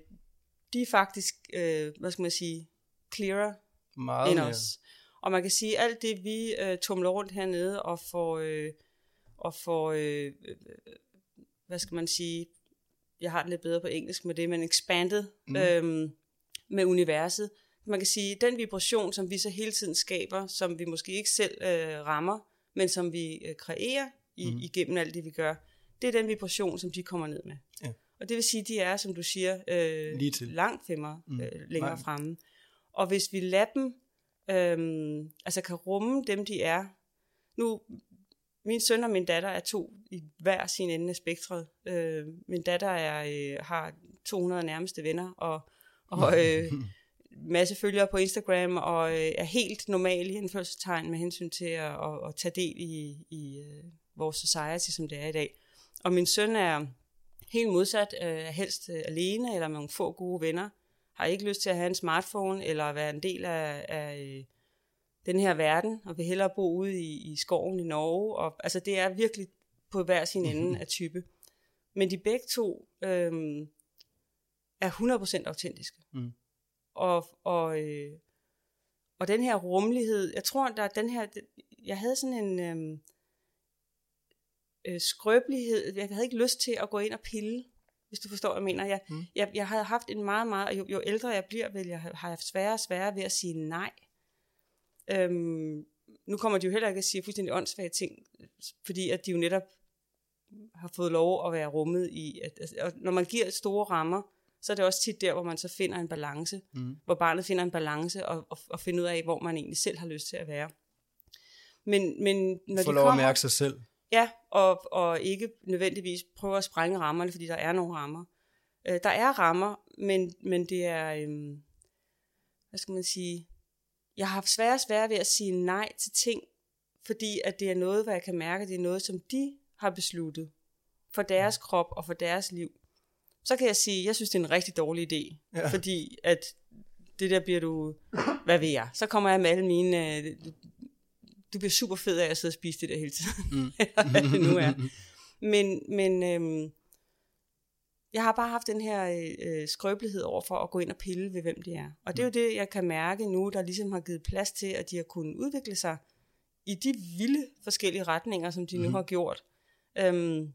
[0.73, 2.69] de er faktisk, øh, hvad skal man sige,
[3.15, 3.53] clearer
[3.97, 4.49] meget end mere.
[4.49, 4.79] os.
[5.21, 8.71] Og man kan sige, at alt det, vi øh, tumler rundt hernede og får, øh,
[9.37, 10.55] og får øh, øh,
[11.67, 12.45] hvad skal man sige,
[13.21, 15.55] jeg har det lidt bedre på engelsk med det, men expanded mm.
[15.55, 16.09] øh,
[16.69, 17.49] med universet.
[17.85, 21.29] Man kan sige, den vibration, som vi så hele tiden skaber, som vi måske ikke
[21.29, 22.39] selv øh, rammer,
[22.75, 24.57] men som vi øh, kreerer i, mm.
[24.57, 25.55] igennem alt det, vi gør,
[26.01, 27.55] det er den vibration, som de kommer ned med.
[27.83, 27.91] Ja.
[28.19, 30.47] Og det vil sige, de er, som du siger, øh, Lige til.
[30.47, 31.41] langt femmer, mm.
[31.41, 32.03] øh, længere Nej.
[32.03, 32.37] fremme.
[32.93, 33.93] Og hvis vi lader dem
[34.49, 36.85] øhm, altså kan rumme dem, de er,
[37.57, 37.81] nu,
[38.65, 41.67] min søn og min datter er to i hver sin ende af spektret.
[41.87, 43.93] Øh, min datter er, øh, har
[44.25, 45.59] 200 nærmeste venner, og,
[46.07, 46.71] og øh,
[47.55, 51.91] masse følgere på Instagram, og øh, er helt normal i indførselstegn med hensyn til at,
[51.91, 53.83] at, at tage del i, i øh,
[54.17, 55.59] vores society, som det er i dag.
[56.03, 56.85] Og min søn er
[57.51, 60.69] helt modsat, øh, helst øh, alene eller med nogle få gode venner,
[61.13, 64.43] har ikke lyst til at have en smartphone eller være en del af, af øh,
[65.25, 68.35] den her verden, og vil hellere bo ude i, i skoven i Norge.
[68.35, 69.47] Og, altså det er virkelig
[69.91, 71.23] på hver sin ende af type.
[71.93, 73.31] Men de begge to øh,
[74.81, 74.89] er
[75.41, 75.97] 100% autentiske.
[76.13, 76.33] Mm.
[76.93, 78.19] Og, og, øh,
[79.19, 81.27] og den her rummelighed, jeg tror, der er den her,
[81.85, 82.99] jeg havde sådan en øh,
[84.87, 87.63] øh, skrøbelighed, jeg havde ikke lyst til at gå ind og pille,
[88.09, 88.85] hvis du forstår, hvad jeg mener.
[88.85, 89.23] Jeg, mm.
[89.35, 92.15] jeg, jeg havde haft en meget, meget, jo, jo ældre jeg bliver, vil jeg have
[92.15, 93.91] haft sværere og sværere ved at sige nej.
[95.11, 95.85] Øhm,
[96.27, 98.11] nu kommer de jo heller ikke at sige fuldstændig åndssvage ting,
[98.85, 99.63] fordi at de jo netop
[100.75, 104.21] har fået lov at være rummet i, at, altså, og når man giver store rammer,
[104.61, 106.95] så er det også tit der, hvor man så finder en balance, mm.
[107.05, 109.97] hvor barnet finder en balance og, og, og finder ud af, hvor man egentlig selv
[109.97, 110.69] har lyst til at være.
[111.85, 113.81] Men, men når Få de lov kommer, at mærke sig selv.
[114.11, 118.25] Ja, og, og ikke nødvendigvis prøve at sprænge rammerne, fordi der er nogle rammer.
[118.87, 121.57] Øh, der er rammer, men, men det er, øh,
[122.69, 123.47] hvad skal man sige,
[124.17, 126.41] jeg har haft svære og svære ved at sige nej til ting,
[127.05, 129.89] fordi at det er noget, hvad jeg kan mærke, det er noget, som de har
[129.89, 130.51] besluttet
[131.13, 132.69] for deres krop og for deres liv
[133.47, 135.37] så kan jeg sige, jeg synes, det er en rigtig dårlig idé.
[135.55, 135.69] Ja.
[135.69, 136.39] Fordi at
[137.19, 137.95] det der bliver du,
[138.45, 140.35] hvad ved jeg, så kommer jeg med alle mine, øh,
[141.53, 143.33] du bliver super fed af at sidde og spise det der hele tiden.
[143.51, 143.71] Mm.
[144.31, 144.73] det nu er.
[145.41, 146.71] Men, men øhm,
[148.13, 151.33] jeg har bare haft den her øh, skrøbelighed over for at gå ind og pille
[151.33, 151.91] ved, hvem det er.
[152.05, 154.67] Og det er jo det, jeg kan mærke nu, der ligesom har givet plads til,
[154.67, 155.97] at de har kunnet udvikle sig
[156.65, 158.83] i de vilde forskellige retninger, som de mm.
[158.83, 159.43] nu har gjort.
[159.97, 160.53] Øhm,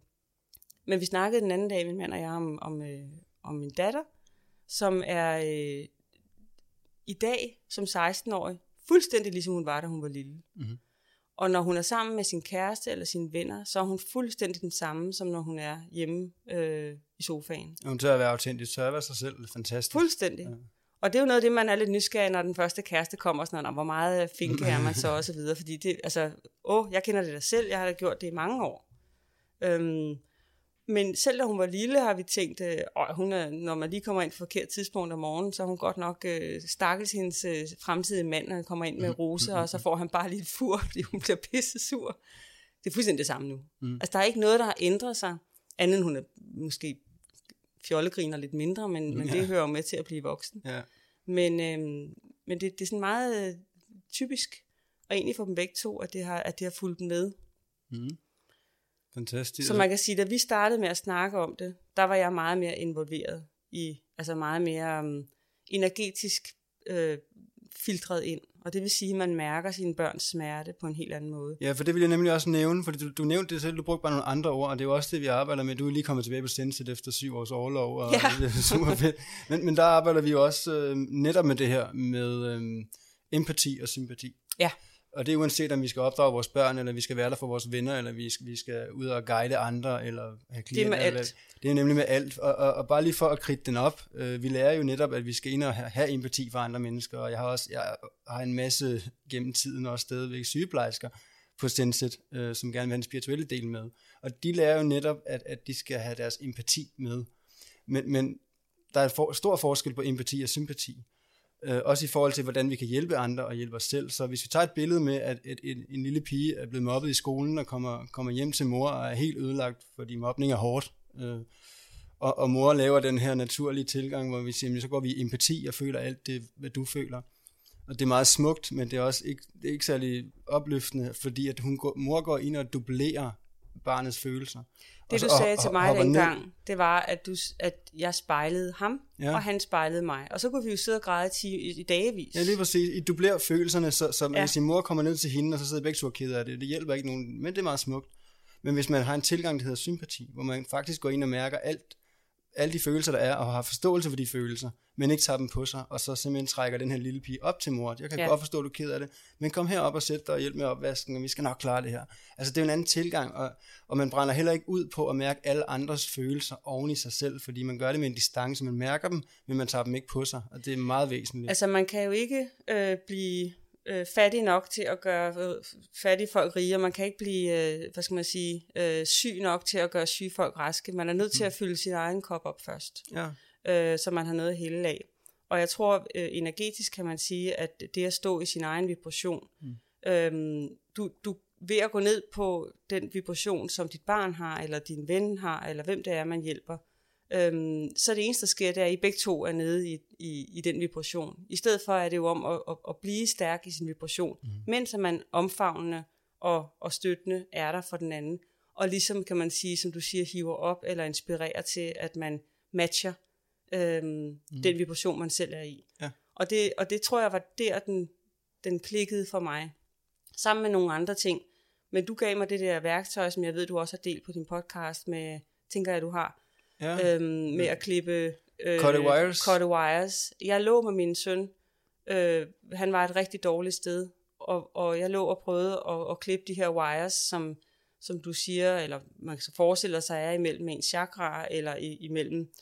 [0.86, 3.08] men vi snakkede den anden dag, min mand og jeg, om, om, øh,
[3.42, 4.02] om min datter,
[4.68, 5.88] som er øh,
[7.06, 10.32] i dag som 16-årig fuldstændig ligesom hun var, da hun var lille.
[10.56, 10.78] Mm-hmm.
[11.36, 14.62] Og når hun er sammen med sin kæreste eller sine venner, så er hun fuldstændig
[14.62, 17.76] den samme, som når hun er hjemme øh, i sofaen.
[17.84, 19.36] Hun tør at være autentisk, tør at være sig selv.
[19.52, 19.92] Fantastisk.
[19.92, 20.44] Fuldstændig.
[20.44, 20.54] Ja.
[21.02, 23.16] Og det er jo noget af det, man er lidt nysgerrig, når den første kæreste
[23.16, 25.56] kommer, sådan, og hvor meget finke er man så, og så videre.
[25.56, 26.30] Fordi det, altså,
[26.64, 28.88] åh, jeg kender det da selv, jeg har da gjort det i mange år.
[29.62, 30.16] Øhm,
[30.88, 32.78] men selv da hun var lille, har vi tænkt, øh,
[33.16, 35.78] hun er, når man lige kommer ind på forkert tidspunkt om morgenen, så er hun
[35.78, 39.54] godt nok øh, stakkels hendes øh, fremtidige mand, når han kommer ind med mm, roser,
[39.54, 42.20] mm, og så får han bare lidt fur, fordi hun bliver pisse sur.
[42.84, 43.60] Det er fuldstændig det samme nu.
[43.80, 43.94] Mm.
[43.94, 45.36] Altså, der er ikke noget, der har ændret sig,
[45.78, 47.00] andet end hun er måske
[47.84, 49.32] fjollegriner lidt mindre, men, men ja.
[49.32, 50.62] det hører jo med til at blive voksen.
[50.64, 50.82] Ja.
[51.26, 52.10] Men, øh,
[52.46, 53.54] men det, det er sådan meget øh,
[54.12, 54.54] typisk,
[55.08, 57.32] og egentlig for dem begge to, at det har, at det har fulgt med.
[57.90, 58.10] Mm.
[59.14, 59.68] Fantastisk.
[59.68, 62.32] Så man kan sige, da vi startede med at snakke om det, der var jeg
[62.32, 65.28] meget mere involveret i, altså meget mere um,
[65.70, 66.48] energetisk
[66.86, 67.18] øh,
[67.76, 68.40] filtret ind.
[68.64, 71.56] Og det vil sige, at man mærker sine børns smerte på en helt anden måde.
[71.60, 73.82] Ja, for det vil jeg nemlig også nævne, for du, du nævnte det selv, du
[73.82, 75.76] brugte bare nogle andre ord, og det er jo også det, vi arbejder med.
[75.76, 78.18] Du er lige kommet tilbage på Sensit efter syv års overlov, og ja.
[78.38, 79.16] det er super fedt.
[79.48, 82.84] Men, men der arbejder vi jo også øh, netop med det her, med øh,
[83.32, 84.36] empati og sympati.
[84.58, 84.70] Ja.
[85.12, 87.36] Og det er uanset, om vi skal opdrage vores børn, eller vi skal være der
[87.36, 90.74] for vores venner, eller vi skal, vi skal ud og guide andre, eller have klienter.
[90.74, 91.34] Det er med eller, alt.
[91.62, 92.38] Det er nemlig med alt.
[92.38, 95.12] Og, og, og bare lige for at kridte den op, øh, vi lærer jo netop,
[95.12, 97.68] at vi skal ind og have, have empati for andre mennesker, og jeg har også
[97.70, 97.96] jeg
[98.28, 101.08] har en masse gennem tiden også stadigvæk sygeplejersker
[101.60, 103.90] på Senset, øh, som gerne vil have den spirituelle del med.
[104.22, 107.24] Og de lærer jo netop, at, at de skal have deres empati med.
[107.86, 108.38] Men, men
[108.94, 111.02] der er for, stor forskel på empati og sympati.
[111.64, 114.10] Øh, også i forhold til, hvordan vi kan hjælpe andre og hjælpe os selv.
[114.10, 116.84] Så hvis vi tager et billede med, at et, et, en lille pige er blevet
[116.84, 120.52] mobbet i skolen og kommer, kommer hjem til mor og er helt ødelagt, fordi mobning
[120.52, 121.38] er hårdt, øh,
[122.20, 125.20] og, og mor laver den her naturlige tilgang, hvor vi siger, så går vi i
[125.20, 127.22] empati og føler alt det, hvad du føler.
[127.88, 131.14] Og det er meget smukt, men det er også ikke, det er ikke særlig opløftende,
[131.14, 133.30] fordi at hun går, mor går ind og dublerer
[133.84, 134.62] barnets følelser.
[135.12, 138.72] Det så, du sagde og, til mig dengang, det var, at, du, at jeg spejlede
[138.76, 139.34] ham, ja.
[139.34, 140.28] og han spejlede mig.
[140.30, 142.34] Og så kunne vi jo sidde og græde i, i dagevis.
[142.34, 142.88] Ja, lige præcis.
[142.88, 144.40] I dublerer følelserne, så, så ja.
[144.40, 146.44] hvis sin mor kommer ned til hende, og så sidder begge to og keder af
[146.44, 148.08] det, det hjælper ikke nogen, men det er meget smukt.
[148.64, 151.28] Men hvis man har en tilgang, der hedder sympati, hvor man faktisk går ind og
[151.28, 151.96] mærker alt,
[152.56, 155.48] alle de følelser, der er, og har forståelse for de følelser, men ikke tager dem
[155.48, 157.96] på sig, og så simpelthen trækker den her lille pige op til mor.
[158.00, 158.26] Jeg kan ja.
[158.26, 159.08] godt forstå, at du er ked af det,
[159.40, 161.82] men kom herop og sæt dig og hjælp med opvasken, og vi skal nok klare
[161.82, 162.04] det her.
[162.38, 163.50] Altså det er en anden tilgang, og,
[163.88, 167.12] og man brænder heller ikke ud på at mærke alle andres følelser oven i sig
[167.12, 169.94] selv, fordi man gør det med en distance, man mærker dem, men man tager dem
[169.94, 171.50] ikke på sig, og det er meget væsentligt.
[171.50, 173.52] Altså man kan jo ikke øh, blive
[173.86, 175.64] øh, fattig nok til at gøre øh,
[176.02, 179.38] fattige folk rige, og man kan ikke blive, øh, hvad skal man sige, øh, syg
[179.40, 180.92] nok til at gøre syge folk raske.
[180.92, 183.28] Man er nødt til at fylde sin egen kop op først, Ja.
[183.92, 185.04] øh, så man har noget hælde af.
[185.48, 188.88] Og jeg tror, øh, energetisk kan man sige, at det at stå i sin egen
[188.88, 189.76] vibration, mm.
[190.06, 194.78] øhm, du, du ved at gå ned på den vibration, som dit barn har, eller
[194.78, 196.78] din ven har, eller hvem det er, man hjælper,
[197.34, 199.98] øhm, så det eneste, der sker, det er, at I begge to er nede i,
[200.18, 201.36] i, i den vibration.
[201.48, 204.38] I stedet for er det jo om at, at, at blive stærk i sin vibration,
[204.42, 204.48] mm.
[204.66, 206.04] mens man omfavnende
[206.40, 208.38] og, og støttende er der for den anden.
[208.74, 212.40] Og ligesom kan man sige, som du siger, hiver op eller inspirerer til, at man
[212.72, 213.12] matcher
[213.72, 214.62] øhm, mm.
[214.62, 215.84] den vibration, man selv er i.
[216.00, 216.10] Ja.
[216.34, 218.10] Og, det, og det tror jeg var der, den,
[218.64, 219.72] den klikkede for mig.
[220.36, 221.40] Sammen med nogle andre ting.
[221.90, 224.32] Men du gav mig det der værktøj, som jeg ved, du også har delt på
[224.32, 225.40] din podcast med,
[225.72, 226.41] tænker jeg, du har,
[226.80, 227.14] ja.
[227.14, 227.24] øhm,
[227.56, 229.38] med at klippe øh, Cutte wires.
[229.38, 230.32] cutte wires.
[230.40, 231.50] Jeg lå med min søn.
[232.06, 234.08] Øh, han var et rigtig dårligt sted.
[234.40, 237.56] Og, og jeg lå og prøvede at, at klippe de her wires, som,
[238.00, 242.52] som du siger, eller man så forestille sig, er imellem ens chakra, eller i, imellem,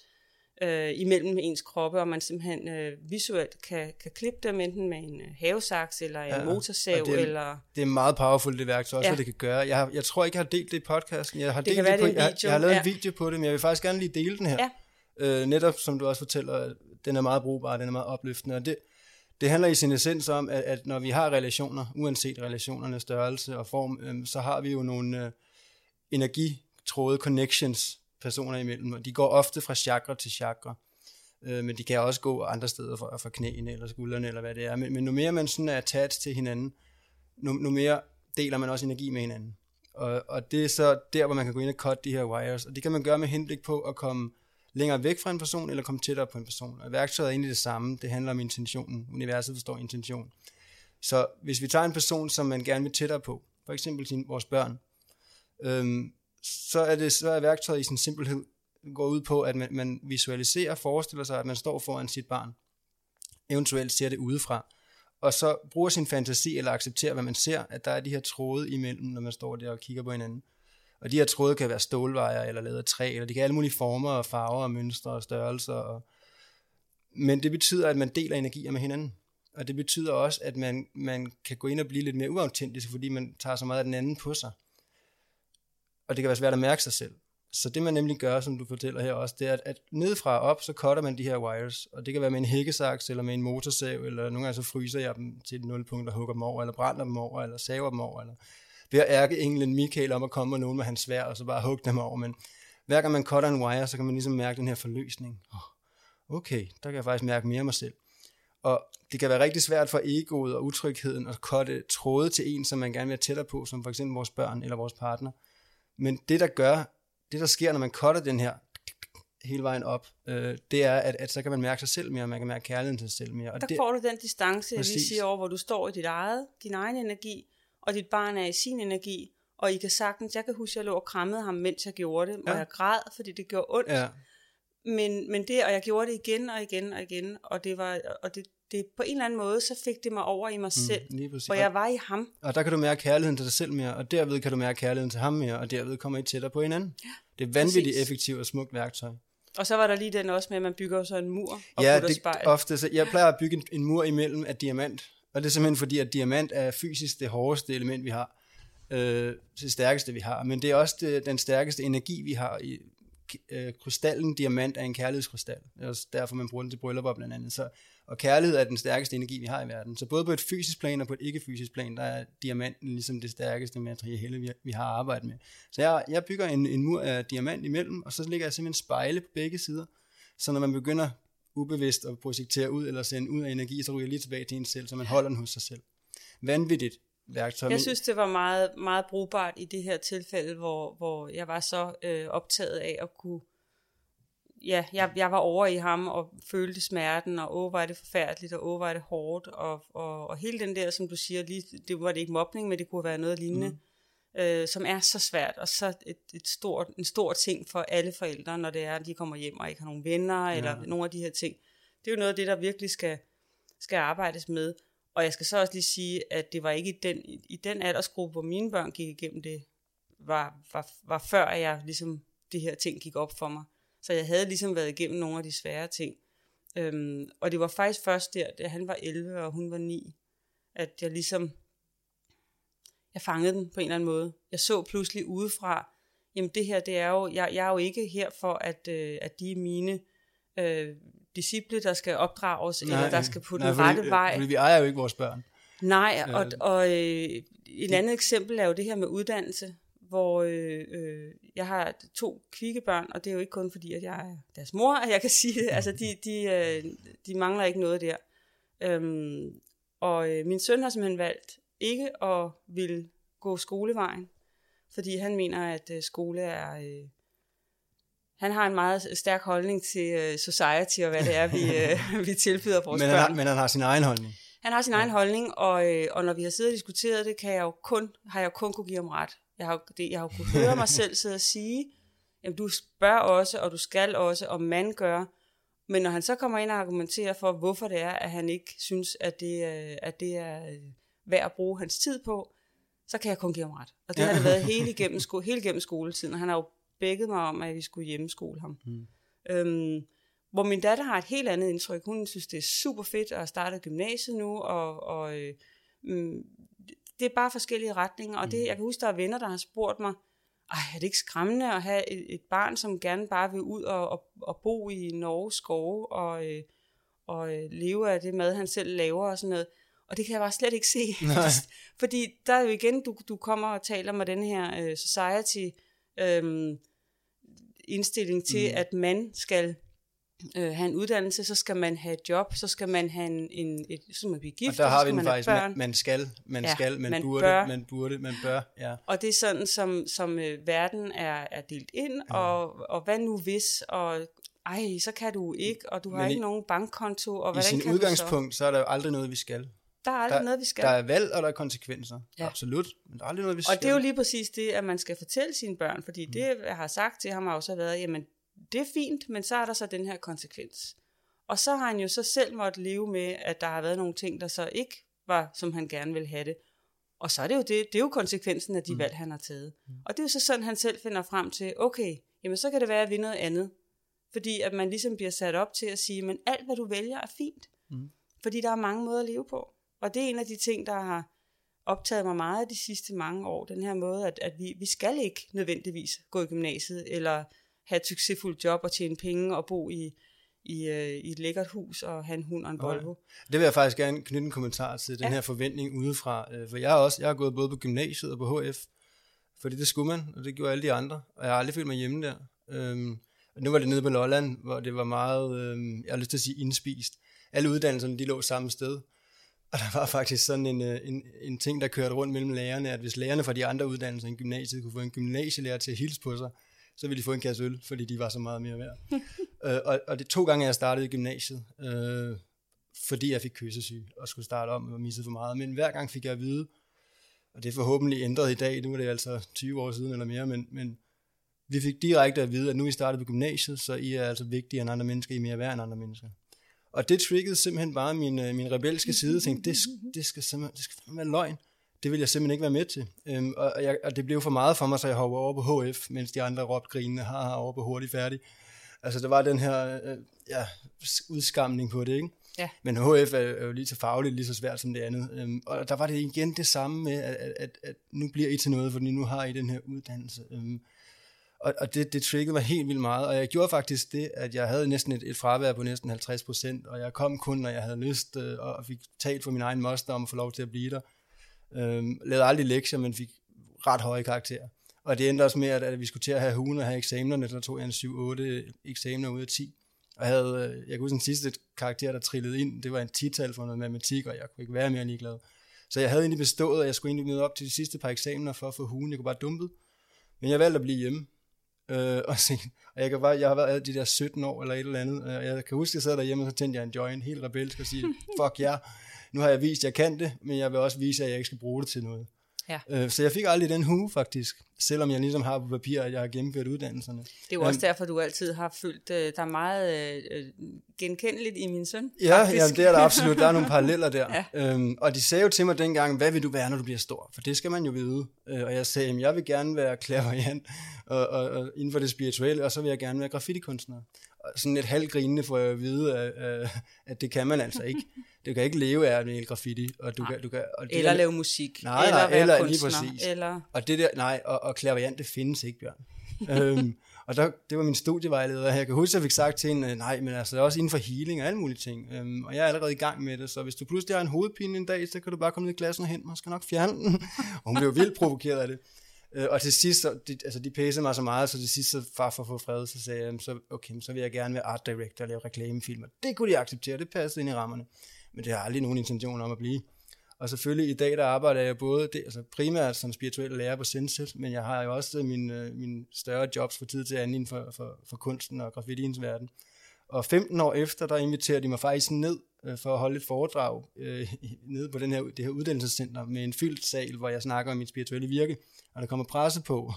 [0.63, 4.99] øh, imellem ens kroppe, og man simpelthen øh, visuelt kan, kan klippe dem, enten med
[4.99, 7.57] en øh, havesaks, eller en Ja, motorsav, det er- eller...
[7.77, 9.11] Det er meget powerful, det værktøj, også Ja.
[9.15, 9.59] hvad det kan gøre.
[9.59, 11.41] Jeg, har, jeg tror ikke, jeg har delt det i podcasten.
[11.41, 12.79] Jeg har Det delt det på, det jeg, jeg har lavet ja.
[12.79, 14.59] en video på det, men jeg vil faktisk gerne lige dele den her.
[15.21, 15.41] Ja.
[15.43, 18.67] Øh, netop som du også fortæller, den er meget brugbar, den er meget opløftende, og
[18.67, 18.77] det,
[19.41, 23.59] det handler i sin essens om, at, at når vi har relationer, uanset relationernes størrelse
[23.59, 25.31] og form, øhm, så har vi jo nogle øh,
[26.11, 30.75] energitråde connections personer imellem, og de går ofte fra chakra til chakra.
[31.43, 34.55] Øh, men de kan også gå andre steder fra, fra knæene eller skuldrene eller hvad
[34.55, 34.77] det er.
[34.77, 36.73] Men, men nu mere man sådan er tæt til hinanden,
[37.37, 38.01] nu, nu mere
[38.37, 39.57] deler man også energi med hinanden.
[39.95, 42.25] Og, og det er så der, hvor man kan gå ind og cut de her
[42.25, 42.67] wires.
[42.67, 44.31] Og det kan man gøre med henblik på at komme
[44.73, 46.81] længere væk fra en person, eller komme tættere på en person.
[46.81, 47.99] Og værktøjet er egentlig det samme.
[48.03, 49.09] Det handler om intentionen.
[49.13, 50.33] Universet forstår intention.
[51.03, 54.25] Så hvis vi tager en person, som man gerne vil tættere på, for eksempel sin,
[54.29, 54.79] vores børn,
[55.63, 58.45] øhm, så, er det, så er værktøjet i sin simpelhed
[58.95, 62.55] går ud på, at man, man visualiserer forestiller sig, at man står foran sit barn.
[63.49, 64.67] Eventuelt ser det udefra.
[65.21, 68.21] Og så bruger sin fantasi eller accepterer, hvad man ser, at der er de her
[68.21, 70.43] tråde imellem, når man står der og kigger på hinanden.
[71.01, 73.45] Og de her tråde kan være stålvejer eller lavet af træ, eller de kan have
[73.45, 75.73] alle mulige former og farver og mønstre og størrelser.
[75.73, 76.07] Og...
[77.17, 79.15] Men det betyder, at man deler energier med hinanden.
[79.55, 82.91] Og det betyder også, at man, man kan gå ind og blive lidt mere uautentisk,
[82.91, 84.51] fordi man tager så meget af den anden på sig.
[86.11, 87.15] Og det kan være svært at mærke sig selv.
[87.53, 90.39] Så det man nemlig gør, som du fortæller her også, det er, at, at nedefra
[90.39, 91.87] og op, så cutter man de her wires.
[91.93, 94.63] Og det kan være med en hækkesaks, eller med en motorsav, eller nogle gange så
[94.63, 97.57] fryser jeg dem til et nulpunkt og hugger dem over, eller brænder dem over, eller
[97.57, 98.35] saver dem over, eller
[98.91, 101.45] ved at ærke englen Michael om at komme med nogen med hans svær, og så
[101.45, 102.17] bare hugge dem over.
[102.17, 102.35] Men
[102.87, 105.41] hver gang man cutter en wire, så kan man ligesom mærke den her forløsning.
[106.29, 107.93] Okay, der kan jeg faktisk mærke mere af mig selv.
[108.63, 112.65] Og det kan være rigtig svært for egoet og utrygheden at cutte tråde til en,
[112.65, 115.31] som man gerne vil have tættere på, som for eksempel vores børn eller vores partner.
[116.01, 116.77] Men det, der gør,
[117.33, 118.55] det der sker, når man cutter den her
[119.45, 122.23] hele vejen op, øh, det er, at, at så kan man mærke sig selv mere,
[122.23, 123.53] og man kan mærke kærligheden til sig selv mere.
[123.53, 125.09] Og Der det, får du den distance, jeg lige Præcis.
[125.09, 127.47] siger over, hvor du står i dit eget, din egen energi,
[127.83, 130.77] og dit barn er i sin energi, og I kan sagtens, jeg kan huske, at
[130.77, 132.53] jeg lå og krammede ham, mens jeg gjorde det, Ja.
[132.53, 134.09] og jeg græd, fordi det gjorde ondt, ja,
[134.85, 138.01] men, men det, og jeg gjorde det igen og igen og igen, og det var,
[138.23, 140.73] og det, det på en eller anden måde, så fik det mig over i mig
[140.73, 141.49] selv, Mm, lige præcis.
[141.49, 142.29] og jeg var i ham.
[142.43, 144.77] Og der kan du mærke kærligheden til dig selv mere, og derved kan du mærke
[144.79, 146.95] kærligheden til ham mere, og derved kommer I tættere på hinanden.
[147.05, 148.03] Ja, det er vanvittigt præcis.
[148.03, 149.11] effektivt og smukt værktøj.
[149.59, 151.85] Og så var der lige den også med, at man bygger så en mur og
[151.85, 152.47] ja, det spejl.
[152.47, 155.51] ofte, så jeg plejer at bygge en, en mur imellem af diamant, og det er
[155.51, 158.37] simpelthen fordi, at diamant er fysisk det hårdeste element, vi har.
[158.91, 160.43] Øh, det stærkeste, vi har.
[160.43, 162.59] Men det er også det, den stærkeste energi, vi har.
[162.59, 162.79] I,
[163.51, 165.59] øh, krystallen, diamant, er en kærlighedskrystal.
[165.77, 167.53] Det er også derfor, man bruger den til bryllupper blandt andet.
[167.53, 167.69] Så,
[168.11, 169.97] og kærlighed er den stærkeste energi, vi har i verden.
[169.97, 173.21] Så både på et fysisk plan og på et ikke-fysisk plan, der er diamanten ligesom
[173.21, 175.37] det stærkeste materiale, vi, vi har arbejdet med.
[175.73, 178.85] Så jeg, jeg bygger en, en mur af diamant imellem, og så lægger jeg simpelthen
[178.85, 179.87] spejle på begge sider.
[180.39, 181.11] Så når man begynder
[181.55, 184.65] ubevidst at projektere ud eller sende ud af energi, så ryger lige tilbage til en
[184.65, 185.81] selv, så man holder den hos sig selv.
[186.43, 186.95] Vanvittigt
[187.27, 187.69] værktøj.
[187.69, 191.61] Jeg synes, det var meget, meget brugbart i det her tilfælde, hvor, hvor jeg var
[191.61, 193.41] så øh, optaget af at kunne...
[194.63, 198.53] Ja, jeg, jeg var over i ham og følte smerten, og åh, var det forfærdeligt,
[198.53, 201.63] og åh, var det hårdt, og, og, og hele den der, som du siger, lige,
[201.89, 204.41] det var det ikke mobning, men det kunne være noget lignende, mm.
[204.41, 208.13] øh, som er så svært, og så et, et stort, en stor ting for alle
[208.13, 210.57] forældre, når det er, at de kommer hjem og ikke har nogen venner, ja.
[210.57, 211.57] eller nogle af de her ting.
[212.05, 213.19] Det er jo noget af det, der virkelig skal,
[213.81, 214.75] skal arbejdes med.
[215.15, 217.83] Og jeg skal så også lige sige, at det var ikke i den, i den
[217.83, 219.65] aldersgruppe, hvor mine børn gik igennem det,
[220.19, 223.65] var, var, var før jeg ligesom, det her ting gik op for mig.
[224.03, 226.15] Så jeg havde ligesom været igennem nogle af de svære ting.
[226.79, 230.17] Øhm, og det var faktisk først der, da han var 11 og hun var 9,
[230.75, 231.51] at jeg ligesom,
[233.15, 234.33] jeg fangede den på en eller anden måde.
[234.53, 235.89] Jeg så pludselig udefra,
[236.37, 239.19] jamen det her, det er jo, jeg, jeg er jo ikke her for, at, øh,
[239.23, 240.01] at de er mine
[240.59, 240.97] øh,
[241.37, 244.35] disciple, der skal opdrages, nej, eller der skal på nej, den rette fordi, vej.
[244.35, 245.45] Fordi vi ejer jo ikke vores børn.
[245.83, 249.75] Nej, og, og øh, et andet eksempel er jo det her med uddannelse,
[250.11, 253.93] hvor øh, øh, jeg har to kvikke børn, og det er jo ikke kun fordi,
[253.93, 255.69] at jeg er deres mor, at jeg kan sige det.
[255.71, 256.85] Altså, de, de, øh,
[257.27, 258.17] de mangler ikke noget der.
[258.81, 259.61] Øhm,
[260.01, 263.09] og øh, min søn har simpelthen valgt ikke at ville
[263.41, 264.29] gå skolevejen,
[264.95, 266.77] fordi han mener, at øh, skole er...
[266.77, 267.09] Øh,
[268.39, 271.99] han har en meget stærk holdning til øh, society og hvad det er, vi, øh,
[272.29, 273.19] vi tilbyder vores men børn.
[273.19, 274.35] Han, men han har sin egen holdning.
[274.63, 274.99] Han har sin ja.
[274.99, 277.75] egen holdning, og, øh, og når vi har siddet og diskuteret det, kan jeg jo
[277.85, 279.31] kun, har jeg jo kun kunne give ham ret.
[279.61, 281.93] Jeg har, det, jeg har kunnet høre mig selv sidde og sige,
[282.45, 285.25] jamen du spørger også, og du skal også, og man gør.
[285.89, 288.75] Men når han så kommer ind og argumenterer for, hvorfor det er, at han ikke
[288.79, 289.63] synes, at det,
[290.03, 290.79] at det er
[291.25, 292.53] værd at bruge hans tid på,
[293.07, 293.95] så kan jeg kun give ham ret.
[294.09, 294.27] Og det ja.
[294.27, 296.65] har det været hele igennem, sko- hele igennem skoletiden, og han har jo
[297.01, 298.79] bækket mig om, at vi skulle hjemmeskole ham.
[298.87, 299.07] Mm.
[299.51, 300.07] Øhm,
[300.51, 302.05] hvor min datter har et helt andet indtryk.
[302.05, 305.55] Hun synes, det er super fedt at have startet gymnasiet nu, og, og øh,
[306.03, 306.45] mm,
[307.21, 308.39] det er bare forskellige retninger.
[308.39, 308.67] Og det, mm.
[308.67, 310.13] jeg kan huske, der er venner, der har spurgt mig,
[310.71, 313.83] ej, er det ikke skræmmende at have et, et barn, som gerne bare vil ud
[313.83, 316.63] og, og, og bo i Norge skove, og, øh,
[317.27, 319.67] og øh, leve af det mad, han selv laver og sådan noget.
[320.09, 320.99] Og det kan jeg bare slet ikke se.
[321.27, 321.49] Nej.
[322.01, 325.77] Fordi der er jo igen, du, du kommer og taler med den her øh, society
[326.21, 326.77] øh,
[327.85, 328.79] indstilling til, mm.
[328.79, 329.77] at man skal
[330.57, 333.49] øh, have en uddannelse, så skal man have et job, så skal man have en,
[333.51, 335.73] en et, så skal man blive gift, og der har og vi den faktisk, man,
[335.77, 337.67] man skal, man ja, skal, man, man burde, bør.
[337.67, 338.95] man burde, man bør, ja.
[339.07, 342.37] Og det er sådan, som, som øh, verden er, er delt ind, ja.
[342.37, 344.21] og, og hvad nu hvis, og
[344.67, 347.79] ej, så kan du ikke, og du har Men ikke i, nogen bankkonto, og hvordan
[347.79, 348.59] I sin udgangspunkt, så?
[348.59, 349.69] så er der jo aldrig noget, vi skal.
[350.05, 350.85] Der er aldrig der, noget, vi skal.
[350.85, 352.21] Der er valg, og der er konsekvenser.
[352.39, 352.47] Ja.
[352.47, 352.87] Absolut.
[353.07, 353.77] Men der er aldrig noget, vi skal.
[353.77, 356.33] Og det er jo lige præcis det, at man skal fortælle sine børn, fordi mm.
[356.33, 358.27] det, jeg har sagt til ham, har også været, jamen,
[358.73, 360.97] det er fint, men så er der så den her konsekvens.
[361.49, 364.15] Og så har han jo så selv måtte leve med, at der har været nogle
[364.15, 366.57] ting, der så ikke var, som han gerne ville have det.
[367.19, 368.99] Og så er det jo, det, det er jo konsekvensen af de mm.
[368.99, 369.73] valg, han har taget.
[369.87, 369.95] Mm.
[370.05, 372.81] Og det er jo så sådan, han selv finder frem til, okay, jamen så kan
[372.81, 373.71] det være, at vi noget andet.
[374.33, 377.19] Fordi at man ligesom bliver sat op til at sige, men alt hvad du vælger
[377.19, 377.71] er fint.
[377.91, 378.11] Mm.
[378.43, 379.75] Fordi der er mange måder at leve på.
[380.01, 381.31] Og det er en af de ting, der har
[381.87, 383.65] optaget mig meget de sidste mange år.
[383.65, 387.45] Den her måde, at, at vi, vi skal ikke nødvendigvis gå i gymnasiet, eller
[387.91, 390.15] have et succesfuldt job og tjene penge og bo i,
[390.65, 393.15] i, øh, i et lækkert hus og have en hund og en Volvo.
[393.53, 395.31] Det vil jeg faktisk gerne knytte en kommentar til, den ja.
[395.31, 396.55] her forventning udefra.
[396.55, 398.79] Øh, for jeg har også jeg har gået både på gymnasiet og på HF,
[399.61, 401.23] fordi det skulle man, og det gjorde alle de andre.
[401.37, 402.35] Og jeg har aldrig følt mig hjemme der.
[402.71, 403.19] Øhm,
[403.57, 406.31] og nu var det nede på Lolland, hvor det var meget, øhm, jeg har lyst
[406.31, 407.15] til at sige, indspist.
[407.53, 409.01] Alle uddannelserne, de lå samme sted.
[409.73, 412.91] Og der var faktisk sådan en, øh, en, en ting, der kørte rundt mellem lærerne,
[412.91, 415.99] at hvis lærerne fra de andre uddannelser end gymnasiet kunne få en gymnasielærer til at
[415.99, 416.51] hilse på sig,
[416.97, 418.99] så ville de få en kasse øl, fordi de var så meget mere værd.
[419.65, 422.37] øh, og, og det to gange, jeg startede i gymnasiet, øh,
[423.09, 425.59] fordi jeg fik kyssesyg og skulle starte om og missede for meget.
[425.59, 426.67] Men hver gang fik jeg at vide,
[427.55, 430.25] og det er forhåbentlig ændret i dag, nu er det altså 20 år siden eller
[430.25, 430.99] mere, men, men
[431.69, 434.45] vi fik direkte at vide, at nu I startet på gymnasiet, så I er altså
[434.45, 436.29] vigtigere end andre mennesker, I er mere værd end andre mennesker.
[436.93, 439.79] Og det triggede simpelthen bare min, øh, min rebelske side, og tænkte, det,
[440.15, 441.57] det skal simpelthen det skal være løgn
[442.03, 443.07] det vil jeg simpelthen ikke være med til.
[443.27, 445.83] Øhm, og, jeg, og det blev for meget for mig, så jeg hoppede over på
[445.83, 448.41] HF, mens de andre råbte grinende, har over på hurtigt færdig.
[449.03, 450.67] Altså, der var den her øh, ja,
[451.29, 452.29] udskamning på det, ikke?
[452.59, 452.69] Ja.
[452.83, 455.31] Men HF er, er jo lige så fagligt, lige så svært som det andet.
[455.33, 458.49] Øhm, og der var det igen det samme med, at, at, at, at nu bliver
[458.49, 460.43] I til noget, fordi nu har I den her uddannelse.
[460.51, 460.81] Øhm,
[461.61, 464.55] og, og det, det triggede mig helt vildt meget, og jeg gjorde faktisk det, at
[464.55, 467.69] jeg havde næsten et, et fravær på næsten 50 procent, og jeg kom kun, når
[467.69, 470.53] jeg havde lyst, øh, og fik talt for min egen moster om at få lov
[470.53, 471.01] til at blive der.
[471.77, 473.31] Øhm, lavede aldrig lektier, men fik
[473.87, 474.69] ret høje karakterer.
[475.05, 476.99] Og det endte også med, at, at vi skulle til at have ugen og have
[476.99, 479.75] eksamenerne, der tog jeg en 7-8 eksamener ud af 10.
[480.17, 483.01] Og jeg havde, øh, jeg kunne huske den sidste karakter, der trillede ind, det var
[483.01, 485.39] en 10-tal for noget matematik, og jeg kunne ikke være mere ligeglad.
[485.91, 488.09] Så jeg havde egentlig bestået, og jeg skulle egentlig møde op til de sidste par
[488.09, 489.11] eksamener for at få ugen.
[489.11, 489.71] Jeg kunne bare dumpet.
[490.41, 491.27] Men jeg valgte at blive hjemme.
[491.89, 492.55] Øh, og, se,
[492.95, 495.25] og jeg, kan bare, jeg har været de der 17 år eller et eller andet.
[495.25, 497.43] Og jeg kan huske, at jeg sad derhjemme, og så tændte jeg en joint, helt
[497.43, 498.05] rebelsk, og sige,
[498.41, 498.71] fuck ja.
[498.71, 498.81] Yeah
[499.33, 501.39] nu har jeg vist, at jeg kan det, men jeg vil også vise, at jeg
[501.39, 502.27] ikke skal bruge det til noget.
[502.71, 502.81] Ja.
[502.91, 506.13] Øh, så jeg fik aldrig den hue faktisk, selvom jeg ligesom har på papir, at
[506.13, 507.19] jeg har gennemført uddannelserne.
[507.19, 510.67] Det er jo også um, derfor, du altid har følt uh, dig meget uh,
[510.99, 512.11] genkendeligt i min søn.
[512.23, 513.39] Ja, jamen, det er der absolut.
[513.39, 514.45] Der er nogle paralleller der.
[514.55, 514.75] ja.
[514.75, 516.99] um, og de sagde jo til mig dengang, hvad vil du være, når du bliver
[516.99, 517.31] stor?
[517.35, 518.27] For det skal man jo vide.
[518.53, 520.67] Uh, og jeg sagde, at jeg vil gerne være klaverjant
[521.07, 523.97] og, og, og inden for det spirituelle, og så vil jeg gerne være graffitikunstner.
[524.45, 526.71] Og sådan lidt halvgrinende får jeg at vide, at,
[527.07, 528.01] at det kan man altså ikke.
[528.47, 529.89] Du kan ikke leve af at male graffiti.
[529.99, 531.81] Og du kan, du kan, og det eller der, lave musik.
[531.83, 533.27] Nej, eller, nej, eller kunstner, lige præcis.
[533.27, 533.61] Eller...
[533.73, 536.07] Og det der, nej, og, og klaverjant, det findes ikke, Bjørn.
[536.79, 536.95] øhm,
[537.27, 539.69] og der, det var min studievejleder, og jeg kan huske, at jeg fik sagt til
[539.69, 542.09] hende, nej, men altså, det er også inden for healing og alle mulige ting.
[542.13, 544.27] Øhm, og jeg er allerede i gang med det, så hvis du pludselig har en
[544.27, 546.51] hovedpine en dag, så kan du bare komme ned i klassen og hente mig, skal
[546.51, 547.23] nok fjerne den.
[547.55, 548.79] og hun blev vildt provokeret af det.
[549.35, 551.91] Øh, og til sidst, så, de, altså de pæsede mig så meget, så til sidst,
[551.91, 554.55] så far for at få fred, så sagde jeg, så, okay, så vil jeg gerne
[554.55, 556.07] være art director og lave reklamefilmer.
[556.23, 557.85] Det kunne de acceptere, det passede ind i rammerne.
[558.33, 559.81] Men det har aldrig nogen intention om at blive.
[560.39, 563.85] Og selvfølgelig i dag, der arbejder jeg både det, altså primært som spirituel lærer på
[563.85, 567.35] Senset, men jeg har jo også min, øh, min større jobs for tid til anden
[567.35, 569.49] inden for, for, for kunsten og graffitiens verden.
[570.13, 573.23] Og 15 år efter, der inviterer de mig faktisk ned øh, for at holde et
[573.29, 574.35] foredrag øh,
[574.75, 577.79] nede på den her, det her uddannelsescenter med en fyldt sal, hvor jeg snakker om
[577.79, 578.57] mit spirituelle virke,
[578.95, 579.93] og der kommer presse på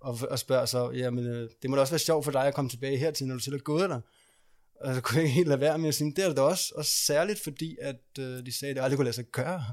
[0.00, 2.54] og, og spørger så, jamen øh, det må da også være sjovt for dig at
[2.54, 4.00] komme tilbage hertil, når du selv er gået der.
[4.80, 6.72] Og så kunne jeg ikke helt lade være med at sige, det er det også,
[6.76, 9.64] og særligt fordi, at øh, de sagde, at det aldrig kunne lade sig gøre.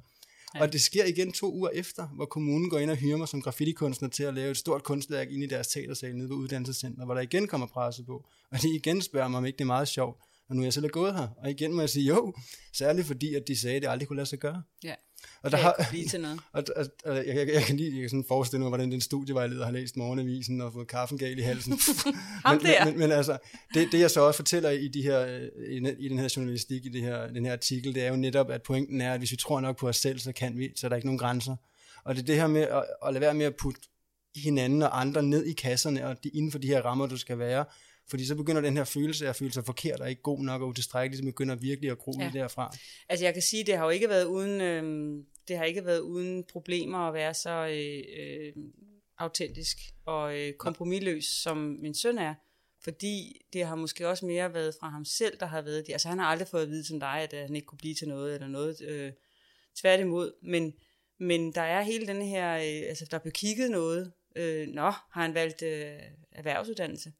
[0.56, 0.62] Ja.
[0.62, 3.42] Og det sker igen to uger efter, hvor kommunen går ind og hyrer mig som
[3.42, 7.14] graffitikunstner til at lave et stort kunstværk ind i deres teatersal nede ved uddannelsescenter, hvor
[7.14, 8.26] der igen kommer presse på.
[8.52, 10.74] Og de igen spørger mig, om ikke det er meget sjovt, og nu er jeg
[10.74, 11.28] selv er gået her.
[11.38, 12.34] Og igen må jeg sige jo,
[12.74, 14.64] særligt fordi, at de sagde, at det aldrig kunne lade sig gøre.
[14.84, 14.96] Ja.
[15.44, 16.40] Og der kan har, blive til noget.
[16.54, 19.02] Og, og, og jeg, jeg, jeg, kan lige jeg kan sådan forestille mig, hvordan den
[19.02, 21.80] studievejleder har læst morgenavisen og fået kaffen gal i halsen.
[22.46, 22.86] Ham men, der.
[22.86, 23.38] Men, men, altså,
[23.74, 25.26] det, det jeg så også fortæller i, de her,
[25.70, 28.50] i, i den her journalistik, i det her, den her artikel, det er jo netop,
[28.50, 30.88] at pointen er, at hvis vi tror nok på os selv, så kan vi, så
[30.88, 31.56] er der ikke nogen grænser.
[32.04, 33.82] Og det er det her med at, at lade være med at putte
[34.36, 37.40] hinanden og andre ned i kasserne, og de, inden for de her rammer, du skal
[37.40, 37.66] være,
[38.10, 40.62] fordi så begynder den her følelse af at føle sig forkert og ikke god nok
[40.62, 42.32] og utilstrækkelig, så begynder virkelig at gro ja.
[42.34, 42.76] derfra.
[43.10, 46.00] Altså jeg kan sige, det har jo ikke været uden, øh, det har ikke været
[46.00, 48.64] uden problemer at være så øh, øh,
[49.18, 52.34] autentisk og øh, kompromilløs, som min søn er.
[52.84, 55.94] Fordi det har måske også mere været fra ham selv, der har været det.
[55.94, 58.08] Altså han har aldrig fået at vide som dig, at han ikke kunne blive til
[58.08, 58.82] noget eller noget.
[58.82, 59.12] Øh,
[59.76, 60.34] tværtimod.
[60.44, 60.74] Men,
[61.20, 64.12] men der er hele den her, øh, altså der blev kigget noget.
[64.36, 66.00] Øh, nå, har han valgt øh,
[66.32, 67.12] erhvervsuddannelse?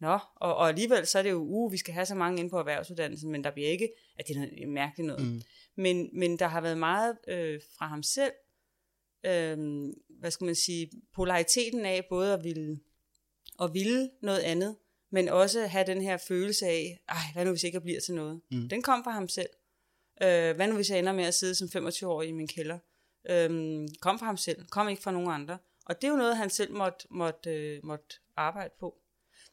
[0.00, 2.50] Nå, og, og alligevel så er det jo, uh, vi skal have så mange ind
[2.50, 5.26] på erhvervsuddannelsen, men der bliver ikke, at det er noget mærkeligt noget.
[5.26, 5.42] Mm.
[5.76, 8.32] Men, men der har været meget øh, fra ham selv,
[9.26, 9.58] øh,
[10.08, 12.80] hvad skal man sige, polariteten af både at ville,
[13.62, 14.76] at ville noget andet,
[15.10, 18.14] men også have den her følelse af, ej, hvad nu hvis jeg ikke bliver til
[18.14, 18.40] noget?
[18.50, 18.68] Mm.
[18.68, 19.50] Den kom fra ham selv.
[20.22, 22.78] Øh, hvad nu hvis jeg ender med at sidde som 25-årig i min kælder?
[23.30, 25.58] Øh, kom fra ham selv, kom ikke fra nogen andre.
[25.86, 28.98] Og det er jo noget, han selv måtte, måtte, øh, måtte arbejde på.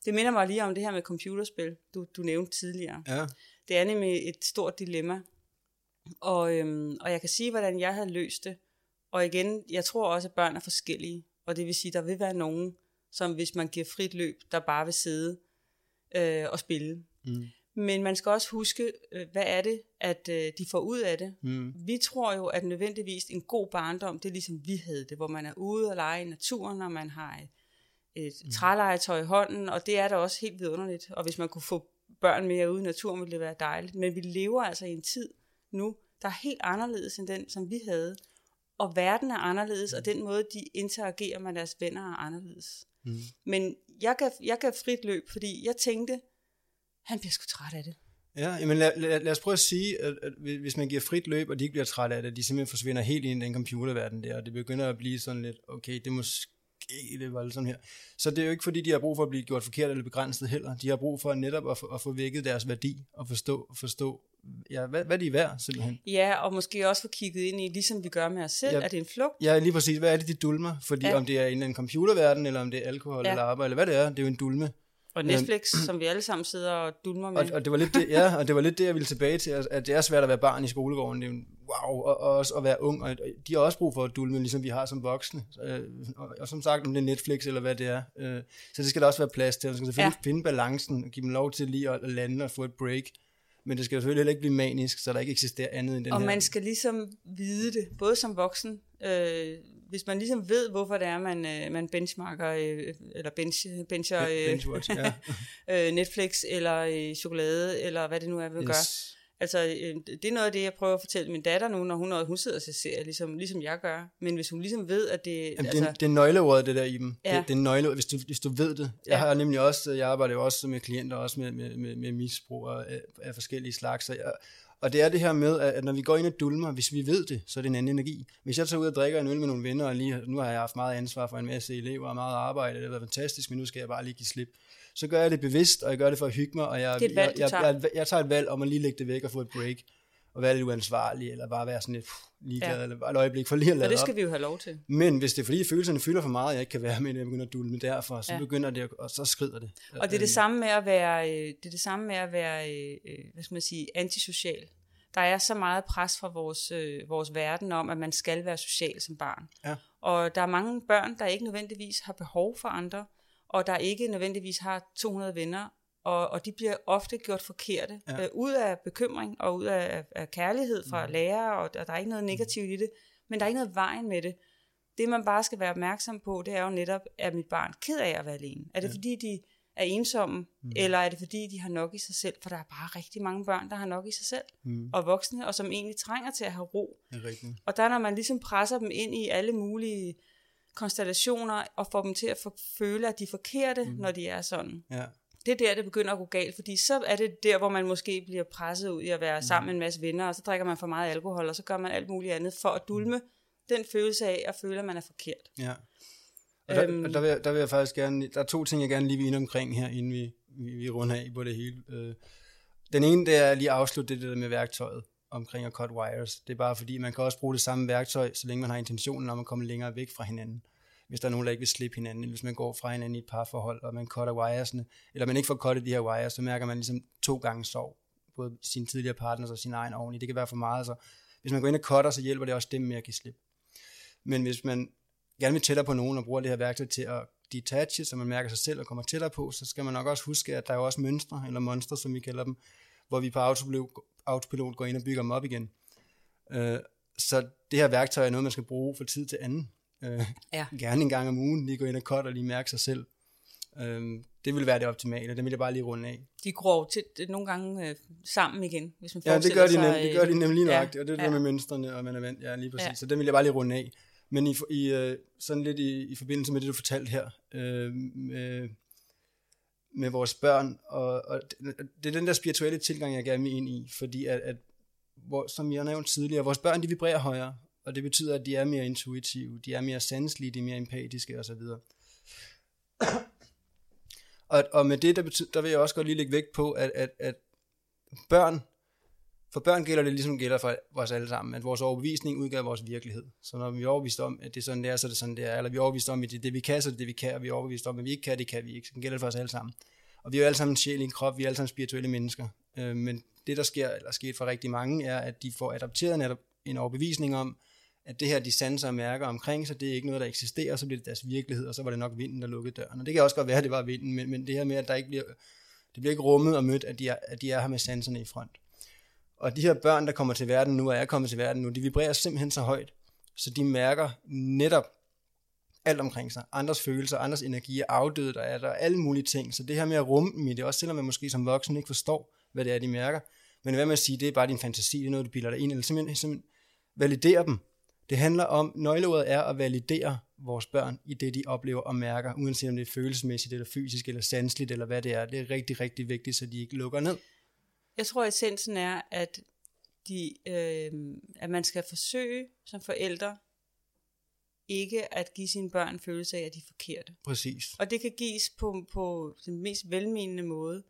[0.06, 3.04] Det minder mig lige om det her med computerspil, du, du nævnte tidligere.
[3.08, 3.26] Ja.
[3.68, 5.22] Det er nemlig et stort dilemma.
[6.22, 8.58] Og, øhm, og jeg kan sige, hvordan jeg havde løst det.
[9.12, 11.26] Og igen, jeg tror også, at børn er forskellige.
[11.46, 12.76] Og det vil sige, at der vil være nogen,
[13.12, 15.40] som hvis man giver frit løb, der bare vil sidde
[16.16, 17.06] øh, og spille.
[17.26, 17.46] Mm.
[17.76, 21.18] Men man skal også huske, øh, hvad er det, at øh, de får ud af
[21.18, 21.36] det.
[21.42, 21.74] Mm.
[21.76, 25.28] Vi tror jo, at nødvendigvis en god barndom, det er ligesom vi havde det, hvor
[25.28, 27.40] man er ude og lege i naturen, og man har
[28.16, 28.52] et mm.
[28.52, 31.12] trælegetøj i hånden, og det er da også helt vidunderligt.
[31.12, 31.90] Og hvis man kunne få
[32.22, 33.96] børn mere ude i naturen, ville det være dejligt.
[33.96, 35.34] Men vi lever altså i en tid
[35.72, 38.16] nu, der er helt anderledes end den, som vi havde.
[38.78, 39.98] Og verden er anderledes, mm.
[39.98, 42.86] og den måde, de interagerer med deres venner, er anderledes.
[43.06, 43.20] Mm.
[43.46, 46.22] Men jeg gav, jeg gav frit løb, fordi jeg tænkte,
[47.06, 47.96] han bliver sgu træt af det.
[48.38, 51.28] Ja, men lad, lad, lad os prøve at sige, at, at hvis man giver frit
[51.28, 53.54] løb, og de ikke bliver træt af det, de simpelthen forsvinder helt ind i den
[53.54, 56.52] computerverden der, og det begynder at blive sådan lidt, okay, det måske
[57.20, 57.76] det var sådan her.
[58.18, 60.04] Så det er jo ikke fordi, de har brug for at blive gjort forkert eller
[60.04, 60.76] begrænset heller.
[60.76, 64.22] De har brug for netop at få, at få vækket deres værdi og forstå, forstå
[64.70, 66.00] ja, hvad, hvad de er værd simpelthen.
[66.08, 68.82] Ja, og måske også få kigget ind i, ligesom vi gør med os selv, ja,
[68.82, 69.34] er det en flugt?
[69.42, 69.98] Ja, lige præcis.
[69.98, 70.76] Hvad er det, de dulmer?
[70.82, 71.16] Fordi ja.
[71.16, 73.32] om det er en, en computerverden, eller om det er alkohol ja.
[73.32, 74.70] eller arbejde, eller hvad det er, det er jo en dulme.
[75.16, 77.42] Og Netflix, øhm, som vi alle sammen sidder og dulmer med.
[77.42, 79.38] Og, og, det var lidt det, ja, og det var lidt det, jeg ville tilbage
[79.38, 81.22] til, at det er svært at være barn i skolegården.
[81.22, 84.04] Det er wow, og, og også at være ung, og de har også brug for
[84.04, 85.44] at dulme, ligesom vi har som voksne.
[85.64, 85.80] Øh,
[86.18, 88.02] og, og, som sagt, om det er Netflix eller hvad det er.
[88.20, 88.42] Øh,
[88.74, 89.68] så det skal der også være plads til.
[89.68, 90.30] Man skal selvfølgelig ja.
[90.30, 93.04] finde balancen, og give dem lov til lige at, at lande og få et break.
[93.66, 96.14] Men det skal selvfølgelig heller ikke blive manisk, så der ikke eksisterer andet end den
[96.14, 96.26] og her.
[96.26, 97.08] Og man skal ligesom
[97.38, 99.58] vide det, både som voksen, øh,
[99.90, 104.28] hvis man ligesom ved, hvorfor det er, man, øh, man benchmarker, øh, eller bench, bencher
[104.28, 104.60] øh,
[104.90, 105.14] ja.
[105.88, 108.68] øh, Netflix, eller øh, chokolade, eller hvad det nu er, vi yes.
[108.68, 109.14] gør.
[109.44, 111.96] Altså, øh, det er noget af det, jeg prøver at fortælle min datter nu, når
[111.96, 114.10] hun, hun sidder og ser serier, ligesom, ligesom jeg gør.
[114.22, 115.54] Men hvis hun ligesom ved, at det...
[115.58, 117.16] Jamen, altså, det, det er nøgleordet, det der i dem.
[117.26, 117.38] Ja.
[117.38, 118.92] Det, det er nøgle, hvis du, hvis du ved det.
[119.08, 122.12] Jeg har nemlig også, jeg arbejder jo også med klienter, også med, med, med, med
[122.12, 124.06] misbrug af, af forskellige slags.
[124.06, 124.32] Så jeg,
[124.84, 127.08] og det er det her med, at når vi går ind og dulmer, hvis vi
[127.08, 128.28] ved det, så er det en anden energi.
[128.44, 130.50] Hvis jeg tager ud og drikker en øl med nogle venner, og lige, nu har
[130.50, 133.50] jeg haft meget ansvar for en masse elever og meget arbejde, det har været fantastisk,
[133.50, 134.48] men nu skal jeg bare lige give slip.
[134.96, 137.00] så gør jeg det bevidst, og jeg gør det for at hygge mig, og jeg,
[137.00, 139.08] Det et valg, jeg, jeg, jeg, jeg tager et valg om at lige lægge det
[139.08, 139.78] væk og få et break,
[140.34, 142.84] og være lidt uansvarlig, eller bare være sådan lidt pff, ligeglad, Ja.
[142.84, 144.06] eller et øjeblik for lige at Og lade det op.
[144.08, 144.80] skal vi jo have lov til.
[144.88, 147.16] Men hvis det er fordi følelserne fylder for meget, og jeg ikke kan være med,
[147.16, 148.40] jeg begynder at dulme derfor, så Ja.
[148.40, 149.72] begynder det, at- og så skrider det.
[150.00, 152.32] Og det er det samme med at være, øh, det er det samme med at
[152.32, 154.68] være, øh, øh, hvad skal man sige, antisocial.
[155.16, 158.58] Der er så meget pres fra vores, øh, vores verden om, at man skal være
[158.58, 159.44] social som barn.
[159.66, 159.76] Ja.
[160.02, 163.06] Og der er mange børn, der ikke nødvendigvis har behov for andre,
[163.50, 165.68] og der ikke nødvendigvis har 200 venner,
[166.04, 168.14] og, og de bliver ofte gjort forkerte, Ja.
[168.16, 168.24] ja.
[168.24, 171.12] øh, ud af bekymring og ud af, af kærlighed fra Mm.
[171.12, 172.90] lærere, og der, der er ikke noget negativt i det,
[173.30, 174.36] men der er ikke noget vejen med det.
[174.98, 178.00] Det man bare skal være opmærksom på, det er jo netop, er mit barn ked
[178.00, 178.66] af at være alene?
[178.74, 178.94] Er det Ja.
[178.94, 179.40] fordi, de
[179.76, 180.72] er ensomme, mm.
[180.76, 182.36] eller er det fordi, de har nok i sig selv?
[182.42, 185.06] For der er bare rigtig mange børn, der har nok i sig selv, Mm, og
[185.06, 186.98] voksne, og som egentlig trænger til at have ro.
[187.14, 187.52] rigtigt.
[187.66, 190.16] Og der når man ligesom presser dem ind i alle mulige
[190.76, 192.38] konstellationer, og får dem til at
[192.78, 193.92] føle, at de er forkerte, mm.
[193.96, 194.84] når de er sådan.
[194.92, 195.06] Ja.
[195.46, 197.88] Det er der, det begynder at gå galt, fordi så er det der, hvor man
[197.88, 200.66] måske bliver presset ud i at være sammen med en masse venner, og så drikker
[200.66, 203.22] man for meget alkohol, og så gør man alt muligt andet for at dulme
[203.70, 205.50] den følelse af at føle, at man er forkert.
[205.60, 205.72] Ja.
[206.68, 207.04] Og der, Øhm.
[207.06, 209.08] og der, vil, jeg- der vil jeg faktisk gerne, der er to ting, jeg gerne
[209.08, 211.84] lige vil ind omkring her, inden vi, vi, vi runder af på det hele.
[211.90, 212.16] Øh,
[212.94, 216.40] Den ene, det er lige at afslutte det der med værktøjet omkring at cut wires.
[216.48, 218.78] Det er bare fordi, man kan også bruge det samme værktøj, så længe man har
[218.78, 220.64] intentionen om at komme længere væk fra hinanden.
[221.14, 223.16] Hvis der er nogen, der ikke vil slippe hinanden, eller hvis man går fra hinanden
[223.16, 226.34] i et parforhold, og man cutter wiresne, eller man ikke får cuttet de her wires,
[226.34, 227.98] så mærker man ligesom to gange sorg,
[228.36, 230.18] Både sin tidligere partner og sin egen oveni.
[230.18, 230.96] Det kan være for meget, så
[231.42, 233.36] hvis man går ind og cutter, så hjælper det også dem med at give slip.
[234.24, 234.90] Men hvis man
[235.40, 238.28] gerne vil tættere på nogen og bruger det her værktøj til at detache, så man
[238.28, 240.74] mærker sig selv og kommer tættere på, så skal man nok også huske, at der
[240.74, 242.58] er jo også mønstre, eller monstre, som vi kalder dem,
[243.08, 243.40] hvor vi på
[244.26, 245.72] autopilot, går ind og bygger dem op igen.
[246.52, 246.80] Øh,
[247.18, 249.72] så det her værktøj er noget, man skal bruge fra tid til anden.
[250.04, 250.22] Øh,
[250.54, 250.66] Ja.
[250.80, 253.06] Gerne en gang om ugen, lige gå ind og cut og lige mærke sig selv.
[253.82, 254.02] Øh,
[254.46, 256.28] det vil være det optimale, det vil jeg bare lige runde af.
[256.44, 257.96] De gror til, nogle gange øh,
[258.34, 260.74] sammen igen, hvis man Ja, det gør de, sig, nem, det gør de nemlig lige
[260.74, 261.24] ja, nok, og det er det ja.
[261.24, 262.94] der med mønstrene, og man er vant, ja lige præcis, Ja.
[262.96, 263.92] så den vil jeg bare lige runde af.
[264.30, 267.94] Men i, i øh, sådan lidt i, i forbindelse med det, du fortalte her, øh,
[268.16, 268.70] med,
[269.96, 273.54] med vores børn, og, og det, det er den der spirituelle tilgang, jeg gerne vil
[273.54, 274.56] ind i, fordi at, at
[275.16, 277.56] hvor, som jeg har nævnt tidligere, vores børn, de vibrerer højere,
[277.86, 280.78] og det betyder, at de er mere intuitive, de er mere sanselige, de er mere
[280.78, 281.62] empatiske osv.
[284.50, 286.72] Og, og med det, der, betyder, der vil jeg også godt lige lægge vægt på,
[286.72, 287.36] at, at, at
[288.30, 288.62] børn,
[289.54, 292.88] for børn gælder det ligesom gælder for os alle sammen, at vores overbevisning udgør vores
[292.88, 293.24] virkelighed.
[293.42, 295.18] Så når vi er overbevist om, at det er sådan, det er, så er det
[295.18, 295.58] sådan, det er.
[295.58, 297.08] Eller vi er overbevist om, at det er det, vi kan, så er det det,
[297.08, 297.36] vi kan.
[297.36, 298.88] Og vi er overbevist om, at vi ikke kan, det kan vi ikke.
[298.88, 299.74] Så gælder det for os alle sammen.
[300.24, 302.10] Og vi er jo alle sammen sjæl i en krop, vi er alle sammen spirituelle
[302.10, 302.48] mennesker.
[302.78, 306.38] Øh, men det, der sker, eller sket for rigtig mange, er, at de får adopteret
[306.66, 307.58] en overbevisning om,
[308.06, 310.76] at det her, de sanser og mærker omkring sig, det er ikke noget, der eksisterer,
[310.76, 313.00] så bliver det deres virkelighed, og så var det nok vinden, der lukkede døren.
[313.00, 314.76] Og det kan også godt være, at det var vinden, men, men det her med,
[314.76, 315.24] at der ikke bliver,
[315.96, 318.22] det bliver ikke rummet og mødt, at de, er, at de er her med sanserne
[318.22, 318.52] i front.
[319.38, 321.70] Og de her børn, der kommer til verden nu, og er kommet til verden nu,
[321.70, 322.94] de vibrerer simpelthen så højt,
[323.36, 324.86] så de mærker netop
[325.86, 326.44] alt omkring sig.
[326.52, 329.54] Andres følelser, andres energi afdøde, der er der alle mulige ting.
[329.54, 331.78] Så det her med at rumme dem i det, også selvom man måske som voksen
[331.78, 333.20] ikke forstår, hvad det er, de mærker.
[333.64, 335.50] Men hvad med at sige, det er bare din fantasi, det er noget, du bilder
[335.50, 336.50] dig ind, eller simpelthen, simpelthen
[336.96, 337.60] validere dem.
[338.10, 342.34] Det handler om, nøgleordet er at validere vores børn i det, de oplever og mærker,
[342.38, 345.26] uanset om det er følelsesmæssigt, eller fysisk, eller sanseligt, eller hvad det er.
[345.26, 347.18] Det er rigtig, rigtig vigtigt, så de ikke lukker ned.
[347.98, 349.40] Jeg tror, essensen er, at,
[350.08, 350.92] de, øh,
[351.36, 353.38] at man skal forsøge som forældre
[354.68, 357.16] ikke at give sine børn følelse af, at de er forkerte.
[357.24, 357.66] Præcis.
[357.80, 360.84] Og det kan gives på, på den mest velmenende måde.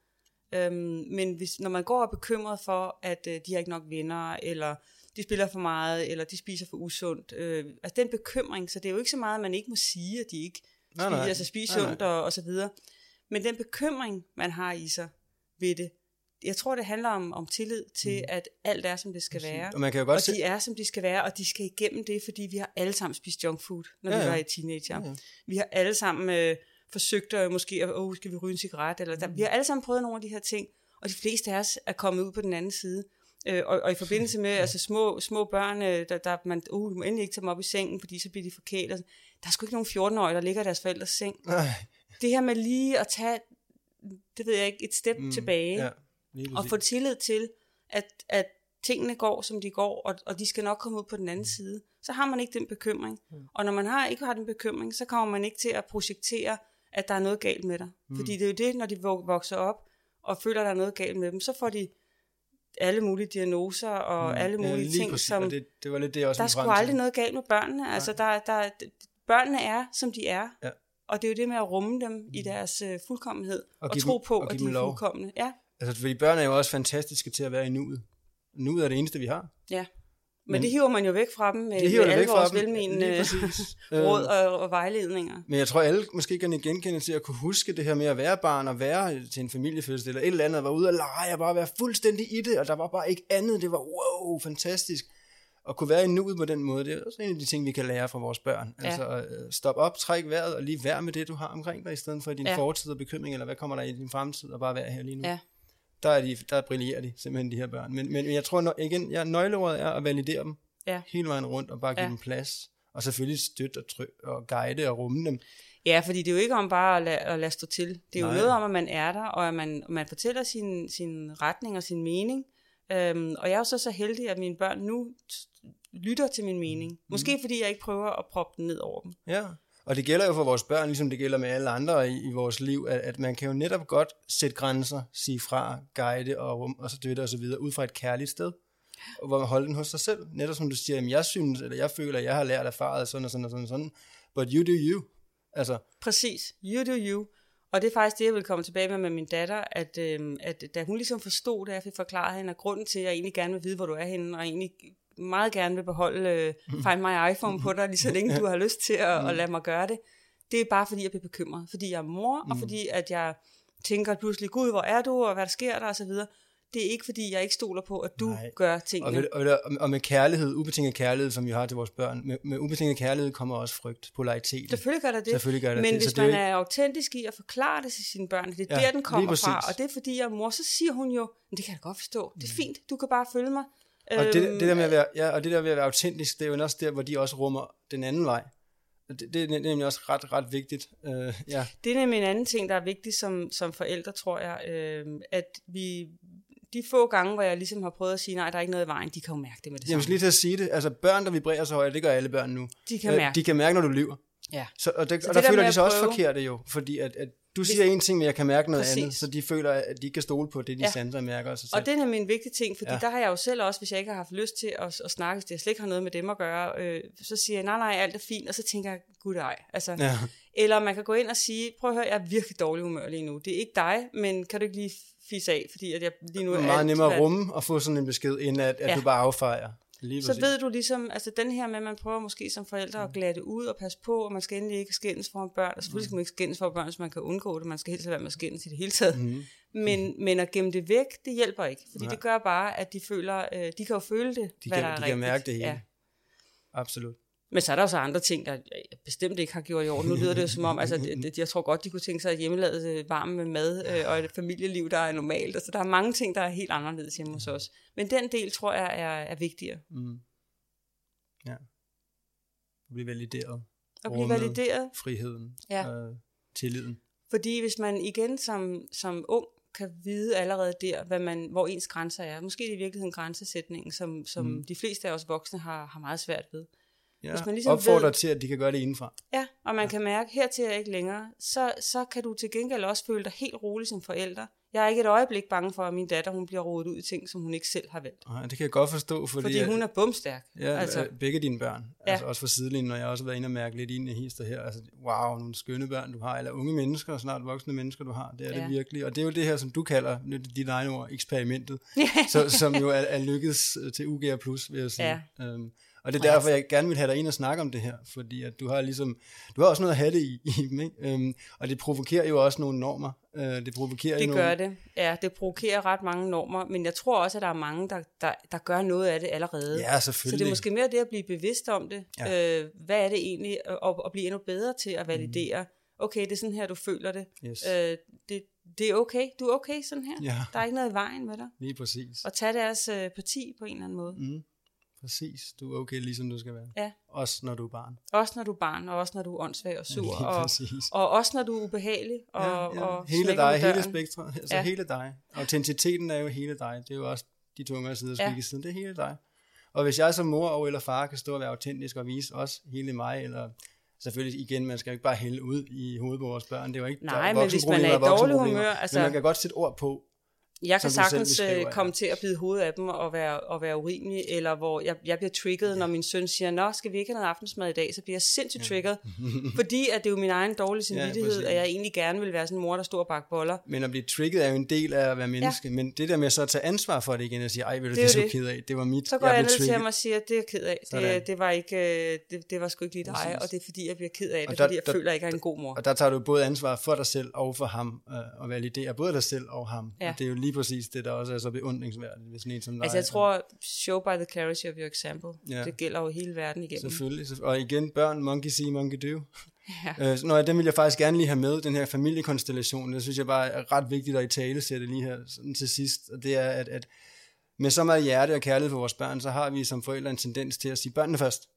[0.53, 3.69] Øhm, men hvis, når man går og er bekymret for, at øh, de har ikke
[3.69, 4.75] nok venner, eller
[5.15, 8.89] de spiller for meget, eller de spiser for usundt, øh, altså den bekymring, så det
[8.89, 10.61] er jo ikke så meget, at man ikke må sige, at de ikke
[10.95, 11.27] Nej, spiser, nej.
[11.27, 11.91] altså spiser Nej, nej.
[11.91, 12.69] sundt og, og så videre.
[13.29, 15.09] Men den bekymring, man har i sig
[15.59, 15.91] ved det,
[16.43, 18.25] jeg tror, det handler om, om tillid til, mm.
[18.27, 19.71] at alt er, som det skal være.
[19.73, 21.49] Og man kan jo godt Og se, de er, som de skal være, og de
[21.49, 24.29] skal igennem det, fordi vi har alle sammen spist junk food, når ja, Ja, vi
[24.29, 25.01] var i teenager.
[25.01, 25.15] Ja, ja.
[25.47, 26.55] Vi har alle sammen øh,
[26.91, 28.99] forsøgt at måske, at, oh, skal vi ryge en cigaret?
[28.99, 30.67] Eller, der, vi har alle sammen prøvet nogle af de her ting,
[31.01, 33.03] og de fleste af os er kommet ud på den anden side.
[33.45, 36.91] Øh, og, og i forbindelse med altså, små, små børn, øh, der, der man, uh,
[36.91, 39.03] du må endelig ikke tage dem op i sengen, fordi så bliver de forkælet.
[39.43, 41.35] Der er sgu ikke nogen 14-årige, der ligger i deres forældres seng.
[41.45, 41.65] Nej.
[42.21, 43.39] Det her med lige at tage,
[44.37, 45.89] det ved jeg ikke, et step mm, tilbage, Ja,
[46.55, 47.49] og få tillid til,
[47.89, 48.45] at, at
[48.83, 51.45] tingene går, som de går, og, og de skal nok komme ud på den anden
[51.45, 51.81] side.
[52.01, 53.19] Så har man ikke den bekymring.
[53.31, 53.37] Mm.
[53.53, 56.57] Og når man har, ikke har den bekymring, så kommer man ikke til at projektere,
[56.93, 57.89] at der er noget galt med dig.
[58.09, 58.15] Mm.
[58.15, 59.85] Fordi det er jo det, når de vok- vokser op
[60.23, 61.87] og føler, at der er noget galt med dem, så får de
[62.77, 64.37] alle mulige diagnoser og mm.
[64.37, 65.27] alle mulige ja, ting, præcis.
[65.27, 65.43] som...
[65.43, 66.79] Og det, det var lidt det, også Der er til.
[66.79, 67.93] aldrig noget galt med børnene.
[67.93, 68.69] Altså, der, der,
[69.27, 70.47] børnene er, som de er.
[70.63, 70.69] Ja.
[71.07, 73.99] Og det er jo det med at rumme dem i deres øh, fuldkommenhed, og, og
[74.01, 74.91] tro på, og at de er lov.
[74.91, 75.31] fuldkommende.
[75.37, 75.51] Ja,
[75.81, 78.01] Altså, fordi børn er jo også fantastiske til at være i nuet.
[78.53, 79.47] Nuet er det eneste, vi har.
[79.69, 79.85] ja.
[80.45, 82.53] Men, Men- det hiver man jo væk fra dem med, Det med alle væk vores
[82.53, 83.05] velmenende
[83.91, 85.35] råd Øhm, og, og vejledninger.
[85.47, 88.17] Men jeg tror, alle måske kan genkende til at kunne huske det her med at
[88.17, 90.93] være barn og være til en familiefødsel eller et eller andet, og være ude og
[90.93, 93.61] lege og bare være fuldstændig i det, og der var bare ikke andet.
[93.61, 95.05] Det var wow, fantastisk.
[95.69, 97.65] At kunne være i nuet på den måde, det er også en af de ting,
[97.65, 98.75] vi kan lære fra vores børn.
[98.83, 98.87] Ja.
[98.87, 101.93] Altså øh, stop op, træk vejret og lige vær med det, du har omkring dig,
[101.93, 102.55] i stedet for din Ja.
[102.57, 105.15] fortid og bekymring, eller hvad kommer der i din fremtid, og bare være her lige
[105.15, 105.27] nu.
[105.27, 105.37] Ja.
[106.03, 107.93] Der, er de, der brillerer de simpelthen, de her børn.
[107.95, 110.55] Men, men jeg tror nå- igen, ja, nøgleordet er at validere dem
[110.87, 111.01] Ja.
[111.07, 112.09] hele vejen rundt, og bare give Ja.
[112.09, 112.69] dem plads.
[112.93, 115.39] Og selvfølgelig støtte og, tryk, og guide og rumme dem.
[115.85, 117.87] Ja, fordi det er jo ikke om bare at lade, at lade stå til.
[117.87, 118.35] Det er jo Nej.
[118.35, 121.83] noget om, at man er der, og at man, man fortæller sin, sin retning og
[121.83, 122.43] sin mening.
[122.91, 125.13] Øhm, og jeg er jo så så heldig, at mine børn nu
[125.93, 126.99] lytter til min mening.
[127.09, 129.11] Måske fordi jeg ikke prøver at proppe den ned over dem.
[129.27, 129.43] Ja,
[129.85, 132.31] og det gælder jo for vores børn, ligesom det gælder med alle andre i, i
[132.31, 136.59] vores liv, at, at man kan jo netop godt sætte grænser, sige fra, guide og
[136.59, 138.51] rum og så det og så videre, ud fra et kærligt sted,
[139.21, 140.19] og hvor man holder den hos sig selv.
[140.33, 143.07] Netop som du siger, jamen, jeg synes, eller jeg føler, at jeg har lært erfaret
[143.07, 143.91] sådan og sådan og sådan og sådan,
[144.35, 145.03] but you do you.
[145.53, 146.53] Altså, Præcis.
[146.63, 147.27] You do you.
[147.73, 150.37] Og det er faktisk det, jeg vil komme tilbage med med min datter, at, øh,
[150.39, 153.11] at da hun ligesom forstod det, jeg fik forklaret hende, at grunden til, at jeg
[153.11, 154.71] egentlig gerne vil vide, hvor du er henne, og egentlig
[155.17, 158.55] meget gerne vil beholde øh, Find My iPhone på dig, lige så længe du har
[158.57, 159.99] lyst til at, at lade mig gøre det,
[160.51, 161.67] det er bare fordi, jeg bliver bekymret.
[161.69, 163.33] Fordi jeg er mor, og fordi at jeg
[163.85, 166.27] tænker pludselig, gud, hvor er du, og hvad der sker der, og så videre.
[166.73, 168.51] Det er ikke fordi, jeg ikke stoler på, at du Nej.
[168.55, 169.21] gør og, tingene.
[169.21, 172.57] med, og, og med kærlighed, ubetinget kærlighed, som vi har til vores børn, med, med
[172.59, 174.69] ubetinget kærlighed kommer også frygt, polaritet.
[174.69, 175.31] Selvfølgelig gør der det.
[175.31, 177.93] Selvfølgelig gør der Men det, så hvis er man er autentisk i at forklare det
[177.93, 180.23] til sine børn, det er Ja, der, den kommer fra, og det er fordi, jeg
[180.23, 182.53] er mor, så siger hun jo, "Men det kan jeg da godt forstå, det er
[182.53, 183.63] fint, du kan bare følge mig.
[184.11, 185.85] Og det, Øhm, det der med at være, ja, og det der med at være
[185.85, 188.43] autentisk, det er jo også der, hvor de også rummer den anden vej.
[189.09, 190.87] Det, det er nemlig også ret, ret vigtigt.
[191.03, 191.11] Uh,
[191.47, 191.67] ja.
[191.83, 195.05] Det er nemlig en anden ting, der er vigtig som, som forældre, tror jeg, øh,
[195.31, 196.07] at vi,
[196.73, 198.85] de få gange, hvor jeg ligesom har prøvet at sige, nej, der er ikke noget
[198.85, 200.09] i vejen, de kan jo mærke det med det Jeg skal samme.
[200.11, 200.69] lige til at sige det.
[200.71, 202.67] Altså børn, der vibrerer så højt, det gør alle børn nu.
[202.89, 203.35] De kan Øh, mærke.
[203.35, 204.15] De kan mærke, når du lyver.
[204.53, 204.65] Ja.
[204.79, 206.59] Så, og, det, Så og der der føler de sig også forkerte jo.
[206.67, 208.97] Fordi at, at du siger en ting, men jeg kan mærke noget Præcis.
[209.03, 209.15] andet.
[209.15, 210.91] Så de føler, at de ikke kan stole på det, de Ja.
[210.91, 211.69] sanser mærker selv.
[211.73, 212.97] Og det er nemlig en vigtig ting, fordi Ja.
[213.01, 215.11] der har jeg jo selv også, hvis jeg ikke har haft lyst til at, at
[215.11, 217.63] snakke, hvis det slet ikke har noget med dem at gøre, øh, så siger jeg,
[217.63, 219.55] nej, nej, alt er fint, og så tænker jeg, gud ej.
[219.73, 220.17] Altså, Ja.
[220.57, 223.09] Eller man kan gå ind og sige, prøv at høre, jeg er virkelig dårlig humør
[223.09, 223.37] lige nu.
[223.37, 224.91] Det er ikke dig, men kan du ikke lige
[225.29, 227.79] fisse af, fordi at jeg lige nu er meget alt, nemmere at rumme og få
[227.79, 228.95] sådan en besked, end at, at Ja.
[228.95, 229.69] du bare affejer.
[230.03, 230.43] Lige Så præcis.
[230.43, 233.47] ved du ligesom, altså den her med, at man prøver måske som forældre at glatte
[233.47, 235.73] ud og passe på, og man skal endelig ikke skændes foran børn.
[235.77, 237.67] Og selvfølgelig skal man ikke skændes foran børn, så man kan undgå det.
[237.67, 239.19] Man skal helst være med at skændes i det hele taget.
[239.19, 239.43] Mhm.
[239.73, 241.81] Men, men at gemme det væk, det hjælper ikke.
[241.91, 242.09] Fordi Nej.
[242.13, 244.83] det gør bare, at de føler, øh, de kan jo føle det, De hvad kan,
[244.83, 245.19] der er de kan rigtigt.
[245.19, 245.65] mærke det hele.
[245.67, 245.79] Ja.
[246.73, 247.15] Absolut.
[247.53, 249.89] Men så er der jo så andre ting, der jeg bestemt ikke har gjort i
[249.89, 250.09] orden.
[250.09, 252.31] Nu lyder det jo som om, altså, det, jeg tror godt, de kunne tænke sig
[252.31, 255.55] at hjemmelavet øh, varm med mad øh, og et familieliv, der er normalt.
[255.55, 257.71] Altså, der er mange ting, der er helt anderledes hjemme hos os.
[257.95, 259.79] Men den del, tror jeg, er, er vigtigere.
[259.89, 260.19] Mm.
[261.45, 261.53] Ja.
[261.53, 263.63] At blive valideret.
[264.05, 264.89] At blive valideret.
[265.03, 265.57] Friheden.
[265.69, 265.89] Ja.
[265.89, 266.15] Øh,
[266.55, 266.99] tilliden.
[267.29, 271.87] Fordi hvis man igen som, som ung kan vide allerede der, hvad man, hvor ens
[271.87, 272.41] grænser er.
[272.41, 274.63] Måske er det i virkeligheden grænsesætningen, som, som mm.
[274.63, 276.65] de fleste af os voksne har, har meget svært ved.
[277.23, 277.31] Ja.
[277.35, 279.13] Hvis man ligesom Opfordrer ved- til, at de kan gøre det indenfra.
[279.33, 279.89] Ja, og man ja.
[279.89, 283.23] kan mærke, hertil er jeg ikke længere, så, så kan du til gengæld også føle
[283.23, 284.45] dig helt rolig som forælder.
[284.73, 287.01] Jeg er ikke et øjeblik bange for, at min datter hun bliver rodet ud i
[287.01, 288.23] ting, som hun ikke selv har valgt.
[288.29, 290.45] Nej, det kan jeg godt forstå, fordi, Fordi, hun er bumstærk.
[290.59, 291.83] Ja, altså, altså, begge dine børn.
[292.07, 292.11] Ja.
[292.11, 294.13] Altså også fra sidelinjen, når jeg også har været inde og mærke lidt ind i
[294.13, 294.61] hister her.
[294.61, 298.35] Altså, wow, nogle skønne børn, du har, eller unge mennesker, snart voksne mennesker, du har.
[298.39, 298.57] Det er ja.
[298.57, 298.63] Ja.
[298.63, 299.05] det virkelig.
[299.05, 301.79] Og det er jo det her, som du kalder, er dit egne ord, eksperimentet,
[302.33, 305.21] så, som jo er, er lykkedes øh, til UGR+, vil jeg sige.
[305.39, 305.45] Ja.
[305.45, 305.71] Øhm,
[306.03, 307.97] og det er derfor, jeg gerne vil have dig ind og snakke om det her,
[308.13, 309.17] fordi at du har ligesom,
[309.55, 310.95] du har også noget at have det i, i dem, ikke?
[310.99, 313.11] Øhm, og det provokerer jo også nogle normer.
[313.35, 314.77] Øh, det provokerer det jo gør nogle, det.
[314.97, 318.03] Ja, det provokerer ret mange normer, men jeg tror også, at der er mange, der,
[318.21, 319.79] der, der gør noget af det allerede.
[319.79, 320.39] Ja, Så selvfølgelig.
[320.39, 322.03] det er måske mere det at blive bevidst om det.
[322.19, 322.59] Ja.
[322.61, 323.57] Øh, hvad er det egentlig?
[323.83, 325.65] Og, og blive endnu bedre til at validere.
[325.99, 327.25] Okay, det er sådan her, du føler det.
[327.45, 327.63] Yes.
[327.67, 327.97] Øh,
[328.29, 328.43] det,
[328.77, 329.27] det er okay.
[329.39, 330.15] Du er okay sådan her.
[330.23, 330.37] Ja.
[330.53, 331.47] Der er ikke noget i vejen med dig.
[331.59, 332.25] Lige præcis.
[332.25, 334.15] Og tage deres øh, parti på en eller anden måde.
[334.17, 334.43] Mm.
[335.03, 335.41] Præcis.
[335.59, 336.67] Du er okay, ligesom du skal være.
[336.77, 336.91] Ja.
[337.09, 337.99] Også når du er barn.
[338.13, 340.01] Også når du er barn, og også når du er åndssvag og sur.
[340.03, 342.19] Lige og, og også når du er ubehagelig.
[342.33, 342.81] Og, ja, ja.
[342.85, 344.61] og hele dig, hele spektret, altså ja.
[344.61, 344.63] Ja.
[344.65, 345.13] hele dig.
[345.33, 346.83] Autenticiteten er jo hele dig.
[346.87, 347.25] Det er jo også
[347.57, 348.33] de tungere sider Ja.
[348.35, 348.41] ja.
[348.41, 348.63] siden.
[348.63, 349.15] Det er hele dig.
[349.73, 352.35] Og hvis jeg som mor og eller far kan stå og være autentisk og vise
[352.35, 353.49] også hele mig, eller
[354.03, 356.73] selvfølgelig igen, man skal jo ikke bare hælde ud i hovedet på vores børn.
[356.73, 358.97] Det er jo ikke Nej, der er men hvis man er i dårlig humør, altså-
[358.99, 360.03] Men man kan godt sætte ord på,
[360.65, 363.77] Jeg kan sagtens øh, komme til at bide hovedet af dem og være, og være
[363.77, 367.11] urimelig, eller hvor jeg, jeg bliver trigget, når min søn siger, nå, skal vi ikke
[367.11, 367.95] have noget aftensmad i dag?
[367.95, 368.97] Så bliver jeg sindssygt trigget,
[369.59, 372.33] fordi at det er jo min egen dårlige samvittighed, ja, at jeg egentlig gerne vil
[372.33, 373.57] være sådan en mor, der står og bakker boller.
[373.67, 375.73] Men at blive trigget er jo en del af at være menneske, ja.
[375.73, 377.89] men det der med så at tage ansvar for det igen og sige, ej, vil
[377.89, 379.49] du, det, det er så ked af, det var mit, Så går jeg, jeg ned
[379.49, 381.75] til ham og siger, det er ked af, det, det, var ikke,
[382.13, 384.29] øh, det, det var sgu ikke lige dig, og det er fordi, jeg bliver ked
[384.29, 385.73] af det, der, fordi jeg der, føler, jeg ikke er en god mor.
[385.73, 388.93] Og der tager du både ansvar for dig selv og for ham, øh, og validere
[388.93, 389.93] både dig selv og ham.
[390.01, 390.09] Ja.
[390.09, 392.61] Og det er jo lige præcis det, der også er så beundringsværdigt ved sådan en
[392.61, 392.83] som dig.
[392.83, 395.29] Altså jeg tror, show by the clarity of your example.
[395.49, 395.63] Ja.
[395.63, 396.89] Det gælder jo hele verden igennem.
[396.89, 397.43] Selvfølgelig.
[397.43, 399.21] Og igen, børn, monkey see, monkey do.
[399.99, 400.11] Ja.
[400.11, 402.93] Øh, når den vil jeg faktisk gerne lige have med, den her familiekonstellation.
[402.93, 405.69] Det synes jeg bare er ret vigtigt at i tale sætte lige her sådan til
[405.69, 406.09] sidst.
[406.09, 406.87] Og det er, at, at
[407.59, 410.17] med så meget hjerte og kærlighed for vores børn, så har vi som forældre en
[410.17, 411.49] tendens til at sige børnene først.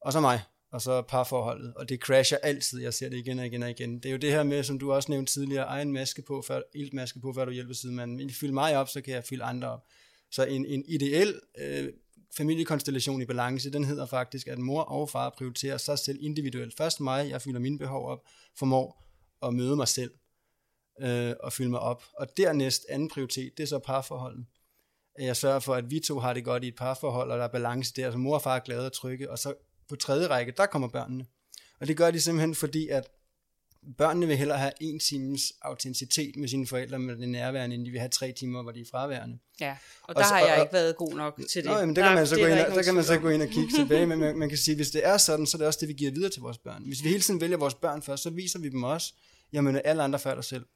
[0.00, 0.42] Og så mig
[0.74, 3.96] og så parforholdet, og det crasher altid, jeg ser det igen og igen og igen.
[3.96, 6.60] Det er jo det her med, som du også nævnte tidligere, egen maske på, før,
[6.74, 8.30] iltmaske på, før du hjælper sidemanden.
[8.30, 9.84] Fylde mig op, så kan jeg fylde andre op.
[10.30, 11.88] Så en, en ideel øh,
[12.36, 16.76] familiekonstellation i balance, den hedder faktisk, at mor og far prioriterer sig selv individuelt.
[16.76, 18.22] Først mig, jeg fylder mine behov op,
[18.58, 19.04] formår
[19.42, 20.10] at møde mig selv
[21.00, 22.04] øh, og fylde mig op.
[22.18, 24.46] Og dernæst anden prioritet, det er så parforholdet.
[25.14, 27.44] At jeg sørger for, at vi to har det godt i et parforhold, og der
[27.44, 29.54] er balance der, så mor og far er glade og trygge, og så
[29.88, 31.26] på tredje række, der kommer børnene.
[31.80, 33.08] Og det gør de simpelthen fordi, at
[33.98, 37.90] børnene vil hellere have en times autenticitet med sine forældre med det nærværende, end de
[37.90, 39.38] vil have tre timer, hvor de er fraværende.
[39.60, 41.70] Ja, og, og der så, har jeg og, ikke været god nok til det.
[41.70, 43.48] Nå, men der, kan man så, gå ind, der kan man så gå ind og
[43.48, 45.78] kigge tilbage, men man, man kan sige, hvis det er sådan, så er det også
[45.80, 46.82] det, vi giver videre til vores børn.
[46.86, 49.14] Hvis vi hele tiden vælger vores børn først, så viser vi dem også,
[49.52, 50.66] jamen alle andre før dig selv.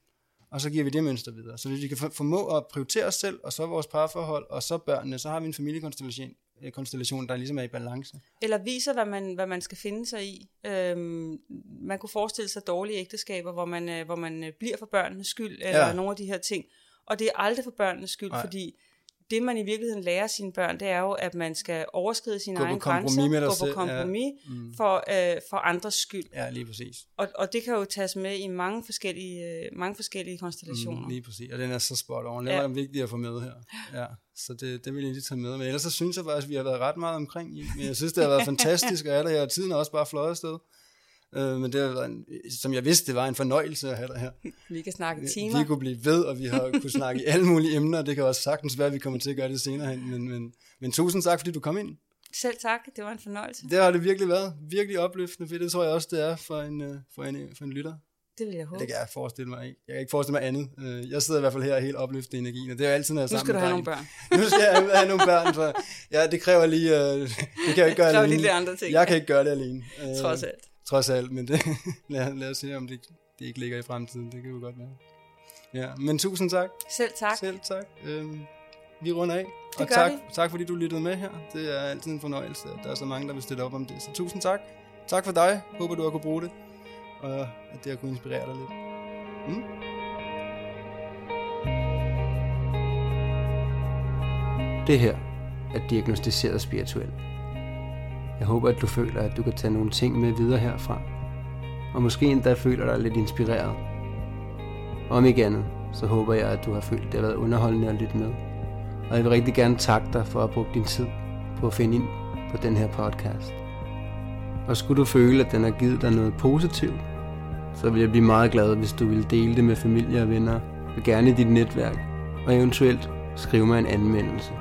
[0.50, 1.59] Og så giver vi det mønster videre.
[1.59, 4.78] Så hvis vi kan formå at prioritere os selv, og så vores parforhold, og så
[4.78, 6.30] børnene, så har vi en familiekonstellation,
[6.72, 8.20] konstellation, der ligesom er i balance.
[8.42, 10.48] Eller viser, hvad man, hvad man skal finde sig i.
[10.66, 11.38] Øhm,
[11.80, 15.26] man kunne forestille sig dårlige ægteskaber, hvor man, øh, hvor man øh, bliver for børnenes
[15.26, 15.92] skyld, eller ja.
[15.92, 16.64] nogle af de her ting.
[17.06, 18.40] Og det er aldrig for børnenes skyld, Nej.
[18.40, 18.74] fordi
[19.30, 22.60] det man i virkeligheden lærer sine børn, det er jo, at man skal overskride sine
[22.60, 24.54] egne grænser, gå på kompromis ja.
[24.54, 24.74] mm.
[24.76, 26.24] for, øh, for andres skyld.
[26.34, 26.96] Ja, lige præcis.
[27.16, 31.00] Og, og det kan jo tages med i mange forskellige, øh, mange forskellige konstellationer.
[31.00, 32.46] Mm, lige præcis, og den er så spot on.
[32.46, 32.60] Det ja.
[32.60, 33.52] var vigtigt at få med her.
[33.94, 34.06] Ja.
[34.36, 35.56] Så det, det vil jeg lige tage med.
[35.56, 37.52] Men ellers så synes jeg faktisk, at vi har været ret meget omkring.
[37.76, 40.30] Men jeg synes, det har været fantastisk, og alle her tiden er også bare fløjet
[40.30, 40.58] afsted.
[41.34, 42.24] Øh, men det var en,
[42.60, 44.30] som jeg vidste, det var en fornøjelse at have dig her.
[44.74, 45.58] Vi kan snakke timer.
[45.58, 48.02] Vi kunne blive ved, og vi har kunne snakke i alle mulige emner.
[48.02, 50.10] Det kan også sagtens være, at vi kommer til at gøre det senere hen.
[50.10, 51.96] Men, men, men tusind tak, fordi du kom ind.
[52.34, 53.62] Selv tak, det var en fornøjelse.
[53.70, 54.54] Det har det virkelig været.
[54.70, 57.64] Virkelig opløftende, for det tror jeg også, det er for en, øh, for en, for
[57.64, 57.94] en lytter.
[58.38, 58.80] Det vil jeg håbe.
[58.80, 59.80] Det kan jeg forestille mig ikke.
[59.88, 60.68] Jeg kan ikke forestille mig andet.
[60.78, 62.94] Øh, jeg sidder i hvert fald her helt opløftet i energien, og det er jo
[62.94, 64.08] altid, når jeg Nu skal du have nogle børn.
[64.32, 65.72] nu skal jeg have nogle børn, for
[66.12, 67.20] ja, det kræver lige, uh,
[67.66, 68.36] det kan jeg ikke gøre alene.
[68.36, 68.92] Lige andre ting.
[68.92, 69.84] Jeg kan ikke gøre det alene.
[70.20, 71.66] Trods alt trods alt, men det,
[72.09, 73.01] lad, lad os se, om det,
[73.39, 74.32] det ikke ligger i fremtiden.
[74.32, 74.89] Det kan jo godt være.
[75.74, 76.70] Ja, men tusind tak.
[76.91, 77.36] Selv tak.
[77.39, 77.84] Selv tak.
[78.05, 78.41] Øhm,
[79.03, 79.47] vi runder af.
[79.72, 80.16] Det og tak, vi.
[80.32, 81.30] tak fordi du lyttede med her.
[81.53, 83.86] Det er altid en fornøjelse, at der er så mange, der vil stille op om
[83.86, 84.03] det.
[84.03, 84.61] Så tusind tak.
[85.09, 85.62] Tak for dig.
[85.78, 86.51] Håber du har kunne bruge det.
[87.20, 88.70] Og at det har kunne inspirere dig lidt.
[89.49, 89.62] Mm?
[94.86, 95.16] Det her
[95.74, 97.12] er diagnostiseret spirituelt.
[98.39, 101.01] Jeg håber, at du føler, at du kan tage nogle ting med videre herfra.
[101.95, 103.72] Og måske endda føler dig lidt inspireret.
[105.11, 107.89] Om ikke andet, så håber jeg, at du har følt, at det har været underholdende
[107.89, 108.30] at lytte med.
[109.11, 111.07] Og jeg vil rigtig gerne takke dig for at bruge din tid
[111.61, 112.05] på at finde ind
[112.51, 113.55] på den her podcast.
[114.68, 117.01] Og skulle du føle, at den har givet dig noget positivt,
[117.74, 120.61] så vil jeg blive meget glad, hvis du vil dele det med familie og venner,
[120.97, 121.99] og gerne i dit netværk,
[122.47, 124.53] og eventuelt skrive mig en anmeldelse.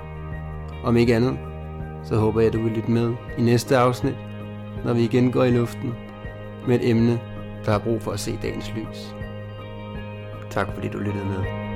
[0.84, 1.38] Om ikke andet,
[2.08, 4.16] så håber jeg, at du vil lytte med i næste afsnit,
[4.86, 5.94] når vi igen går i luften
[6.68, 7.20] med et emne,
[7.66, 9.16] der har brug for at se dagens lys.
[10.50, 11.67] Tak fordi du lyttede med.